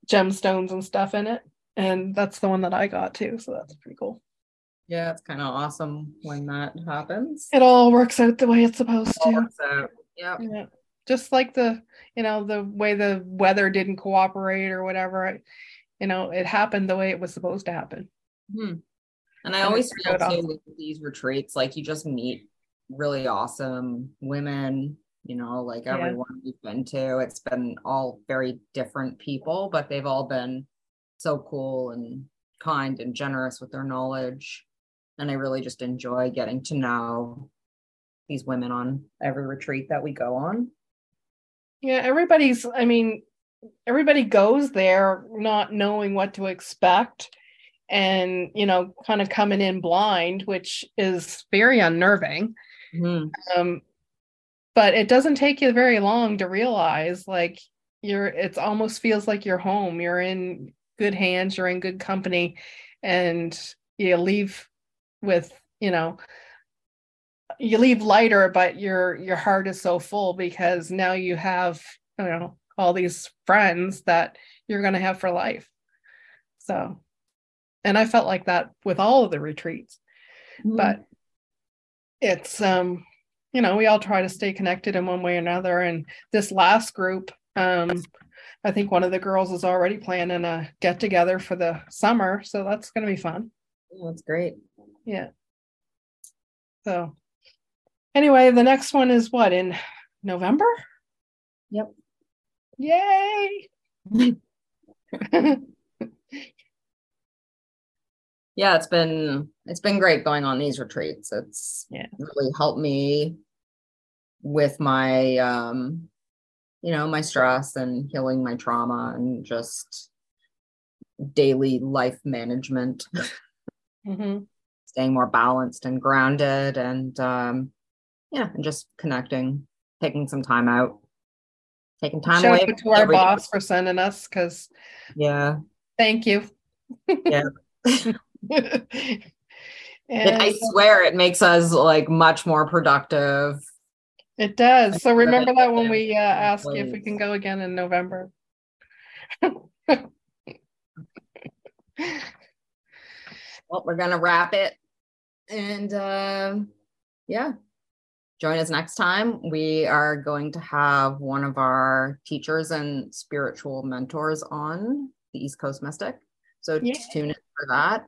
gemstones 0.07 0.71
and 0.71 0.81
stuff 0.85 1.13
in 1.15 1.27
it. 1.27 1.41
And 1.75 2.15
that's 2.15 2.39
the 2.39 2.47
one 2.47 2.61
that 2.61 2.73
I 2.73 2.87
got 2.87 3.13
too. 3.13 3.39
So 3.39 3.51
that's 3.51 3.75
pretty 3.75 3.97
cool. 3.99 4.21
yeah 4.87 5.11
it's 5.11 5.21
kind 5.21 5.41
of 5.41 5.47
awesome 5.47 6.13
when 6.21 6.45
that 6.45 6.75
happens 6.87 7.49
It 7.51 7.61
all 7.61 7.91
works 7.91 8.21
out 8.21 8.37
the 8.37 8.47
way 8.47 8.63
it's 8.63 8.77
supposed 8.77 9.17
All 9.25 9.31
to. 9.33 9.37
works 9.39 9.57
out. 9.61 9.89
Yep. 10.15 10.39
Yeah. 10.49 10.65
Just 11.07 11.33
like 11.33 11.53
the, 11.53 11.81
you 12.15 12.23
know, 12.23 12.43
the 12.43 12.63
way 12.63 12.95
the 12.95 13.21
weather 13.25 13.69
didn't 13.69 13.97
cooperate 13.97 14.69
or 14.71 14.83
whatever. 14.83 15.39
You 15.99 16.07
know, 16.07 16.31
it 16.31 16.45
happened 16.45 16.89
the 16.89 16.97
way 16.97 17.09
it 17.11 17.19
was 17.19 17.33
supposed 17.33 17.65
to 17.67 17.71
happen. 17.71 18.09
Hmm. 18.53 18.75
And 19.43 19.55
I 19.55 19.59
And 19.59 19.67
always 19.67 19.91
feel 20.03 20.17
too 20.17 20.47
with 20.47 20.59
these 20.77 21.01
retreats, 21.01 21.55
like 21.55 21.75
you 21.75 21.83
just 21.83 22.05
meet 22.05 22.49
really 22.89 23.27
awesome 23.27 24.09
women, 24.19 24.97
you 25.23 25.35
know, 25.35 25.63
like 25.63 25.85
Yeah. 25.85 25.97
everyone 25.97 26.41
we've 26.43 26.61
been 26.61 26.83
to. 26.85 27.19
It's 27.19 27.39
been 27.39 27.75
all 27.85 28.19
very 28.27 28.59
different 28.73 29.19
people, 29.19 29.69
but 29.71 29.89
they've 29.89 30.05
all 30.05 30.25
been 30.25 30.67
so 31.17 31.39
cool 31.39 31.91
and 31.91 32.25
kind 32.59 32.99
and 32.99 33.13
generous 33.13 33.61
with 33.61 33.71
their 33.71 33.83
knowledge. 33.83 34.65
And 35.17 35.29
I 35.29 35.35
really 35.35 35.61
just 35.61 35.81
enjoy 35.81 36.29
getting 36.31 36.63
to 36.63 36.75
know 36.75 37.49
these 38.27 38.43
women 38.45 38.71
on 38.71 39.05
every 39.21 39.45
retreat 39.45 39.89
that 39.89 40.03
we 40.03 40.11
go 40.11 40.35
on. 40.35 40.71
Yeah, 41.81 42.01
everybody's, 42.03 42.65
I 42.65 42.85
mean, 42.85 43.23
everybody 43.85 44.23
goes 44.23 44.71
there 44.71 45.25
not 45.31 45.73
knowing 45.73 46.13
what 46.13 46.33
to 46.35 46.47
expect 46.47 47.35
and, 47.89 48.49
you 48.55 48.65
know, 48.65 48.93
kind 49.05 49.21
of 49.21 49.29
coming 49.29 49.61
in 49.61 49.81
blind, 49.81 50.43
which 50.43 50.83
is 50.97 51.45
very 51.51 51.79
unnerving. 51.79 52.55
Mhm. 52.95 53.31
Um, 53.55 53.81
but 54.73 54.93
it 54.93 55.07
doesn't 55.07 55.35
take 55.35 55.61
you 55.61 55.71
very 55.71 55.99
long 55.99 56.37
to 56.37 56.49
realize 56.49 57.27
like 57.27 57.59
you're, 58.01 58.27
it's 58.27 58.57
almost 58.57 59.01
feels 59.01 59.27
like 59.27 59.45
you're 59.45 59.57
home. 59.57 60.01
You're 60.01 60.21
in 60.21 60.73
good 60.97 61.13
hands, 61.13 61.57
you're 61.57 61.67
in 61.67 61.79
good 61.79 61.99
company, 61.99 62.57
and 63.03 63.57
you 63.97 64.17
leave 64.17 64.67
with, 65.21 65.51
you 65.79 65.91
know, 65.91 66.17
you 67.59 67.77
leave 67.77 68.01
lighter, 68.01 68.49
but 68.49 68.79
your 68.79 69.15
your 69.15 69.35
heart 69.35 69.67
is 69.67 69.81
so 69.81 69.99
full 69.99 70.33
because 70.33 70.91
now 70.91 71.13
you 71.13 71.35
have, 71.35 71.81
you 72.19 72.25
know, 72.25 72.57
all 72.77 72.93
these 72.93 73.29
friends 73.45 74.01
that 74.03 74.37
you're 74.67 74.81
gonna 74.81 74.99
have 74.99 75.19
for 75.19 75.31
life. 75.31 75.69
So 76.59 76.99
and 77.83 77.97
I 77.97 78.05
felt 78.05 78.25
like 78.25 78.45
that 78.45 78.71
with 78.83 78.99
all 78.99 79.23
of 79.23 79.31
the 79.31 79.39
retreats 79.39 79.99
but 80.63 81.03
it's 82.21 82.61
um 82.61 83.05
you 83.53 83.61
know 83.61 83.75
we 83.75 83.87
all 83.87 83.99
try 83.99 84.21
to 84.21 84.29
stay 84.29 84.53
connected 84.53 84.95
in 84.95 85.05
one 85.05 85.21
way 85.21 85.35
or 85.35 85.39
another 85.39 85.79
and 85.81 86.05
this 86.31 86.51
last 86.51 86.93
group 86.93 87.31
um 87.55 87.91
i 88.63 88.71
think 88.71 88.91
one 88.91 89.03
of 89.03 89.11
the 89.11 89.19
girls 89.19 89.51
is 89.51 89.63
already 89.63 89.97
planning 89.97 90.45
a 90.45 90.69
get 90.81 90.99
together 90.99 91.39
for 91.39 91.55
the 91.55 91.81
summer 91.89 92.41
so 92.43 92.63
that's 92.63 92.91
going 92.91 93.05
to 93.05 93.11
be 93.11 93.19
fun 93.19 93.51
that's 94.05 94.21
great. 94.21 94.55
yeah 95.05 95.27
so 96.83 97.15
anyway 98.15 98.49
the 98.49 98.63
next 98.63 98.93
one 98.93 99.11
is 99.11 99.31
what 99.31 99.53
in 99.53 99.75
november? 100.23 100.65
Yep. 101.71 101.93
yay! 102.77 103.67
Yeah 108.57 108.77
it's 108.77 108.87
been 108.87 109.49
it's 109.65 109.81
been 109.81 109.99
great 109.99 110.23
going 110.23 110.45
on 110.45 110.59
these 110.59 110.79
retreats. 110.79 111.33
It's 111.33 111.87
Yeah. 111.89 112.05
really 112.17 112.51
helped 112.57 112.79
me 112.79 113.35
with 114.41 114.79
my 114.79 115.35
um 115.37 116.07
you 116.81 116.91
know 116.91 117.05
my 117.05 117.19
stress 117.19 117.75
and 117.75 118.09
healing 118.09 118.43
my 118.45 118.55
trauma 118.55 119.11
and 119.13 119.43
just 119.43 120.09
daily 121.33 121.79
life 121.79 122.19
management. 122.23 123.03
Hmm 124.05 124.37
staying 124.85 125.13
more 125.13 125.27
balanced 125.27 125.83
and 125.85 125.99
grounded 126.01 126.77
and 126.77 127.19
um 127.19 127.71
yeah 128.35 128.49
and 128.53 128.63
just 128.63 128.87
connecting 128.97 129.65
taking 130.01 130.27
some 130.27 130.41
time 130.43 130.67
out 130.67 130.99
taking 132.03 132.21
time 132.21 132.41
shout 132.41 132.51
away 132.51 132.65
out 132.69 132.77
to 132.77 132.89
our 132.89 133.07
boss 133.07 133.47
for 133.47 133.61
sending 133.61 133.97
us 133.97 134.27
because 134.27 134.69
yeah 135.15 135.55
thank 135.97 136.25
you 136.25 136.43
Yeah. 137.07 137.43
and 138.49 139.23
I 140.09 140.53
swear 140.69 141.03
it 141.03 141.15
makes 141.15 141.41
us 141.41 141.71
like 141.71 142.09
much 142.09 142.45
more 142.45 142.67
productive 142.67 143.59
It 144.37 144.55
does. 144.57 145.01
So 145.01 145.13
remember 145.13 145.53
that 145.55 145.73
when 145.73 145.89
we 145.89 146.13
uh, 146.13 146.19
ask 146.19 146.65
you 146.65 146.75
if 146.75 146.91
we 146.91 146.99
can 146.99 147.17
go 147.17 147.31
again 147.33 147.61
in 147.61 147.73
November. 147.73 148.29
well 149.41 150.11
we're 153.85 153.95
gonna 153.95 154.17
wrap 154.17 154.53
it 154.53 154.73
and 155.49 155.93
um 155.93 156.69
yeah 157.27 157.53
join 158.45 158.59
us 158.59 158.69
next 158.69 158.93
time. 158.93 159.39
We 159.49 159.87
are 159.87 160.15
going 160.15 160.51
to 160.51 160.59
have 160.59 161.19
one 161.19 161.43
of 161.43 161.57
our 161.57 162.19
teachers 162.27 162.69
and 162.69 163.11
spiritual 163.11 163.81
mentors 163.81 164.43
on 164.43 165.09
the 165.33 165.43
east 165.43 165.57
coast 165.57 165.81
mystic. 165.81 166.19
So 166.61 166.79
Yay. 166.79 166.93
tune 167.11 167.29
in 167.29 167.35
for 167.57 167.65
that. 167.69 168.05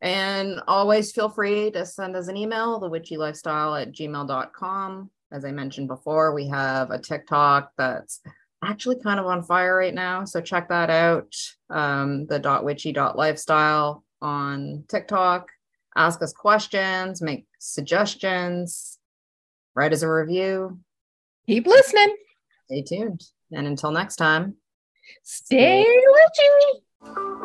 And 0.00 0.60
always 0.68 1.10
feel 1.10 1.28
free 1.28 1.72
to 1.72 1.84
send 1.84 2.14
us 2.14 2.28
an 2.28 2.36
email 2.36 2.78
the 2.78 2.88
witchy 2.88 3.16
lifestyle 3.16 3.74
at 3.74 3.90
gmail.com 3.90 5.10
as 5.32 5.44
i 5.44 5.50
mentioned 5.50 5.88
before 5.88 6.32
we 6.32 6.46
have 6.46 6.92
a 6.92 6.98
tiktok 6.98 7.72
that's 7.76 8.20
actually 8.62 9.00
kind 9.00 9.18
of 9.18 9.26
on 9.26 9.42
fire 9.42 9.74
right 9.74 9.94
now. 9.94 10.24
So 10.24 10.40
check 10.40 10.68
that 10.68 10.88
out. 10.88 11.34
Um, 11.68 12.26
the 12.26 12.38
dot 12.38 12.64
witchy 12.64 12.92
dot 12.92 13.18
lifestyle 13.18 14.04
on 14.22 14.84
tiktok. 14.86 15.48
Ask 15.96 16.22
us 16.22 16.32
questions 16.32 17.20
make 17.20 17.48
suggestions 17.58 18.99
write 19.74 19.92
us 19.92 20.02
a 20.02 20.10
review 20.10 20.78
Keep 21.46 21.66
listening. 21.66 22.14
stay 22.66 22.82
tuned 22.82 23.22
and 23.52 23.66
until 23.66 23.90
next 23.90 24.16
time 24.16 24.56
Stay 25.24 25.84
witchy. 26.06 27.40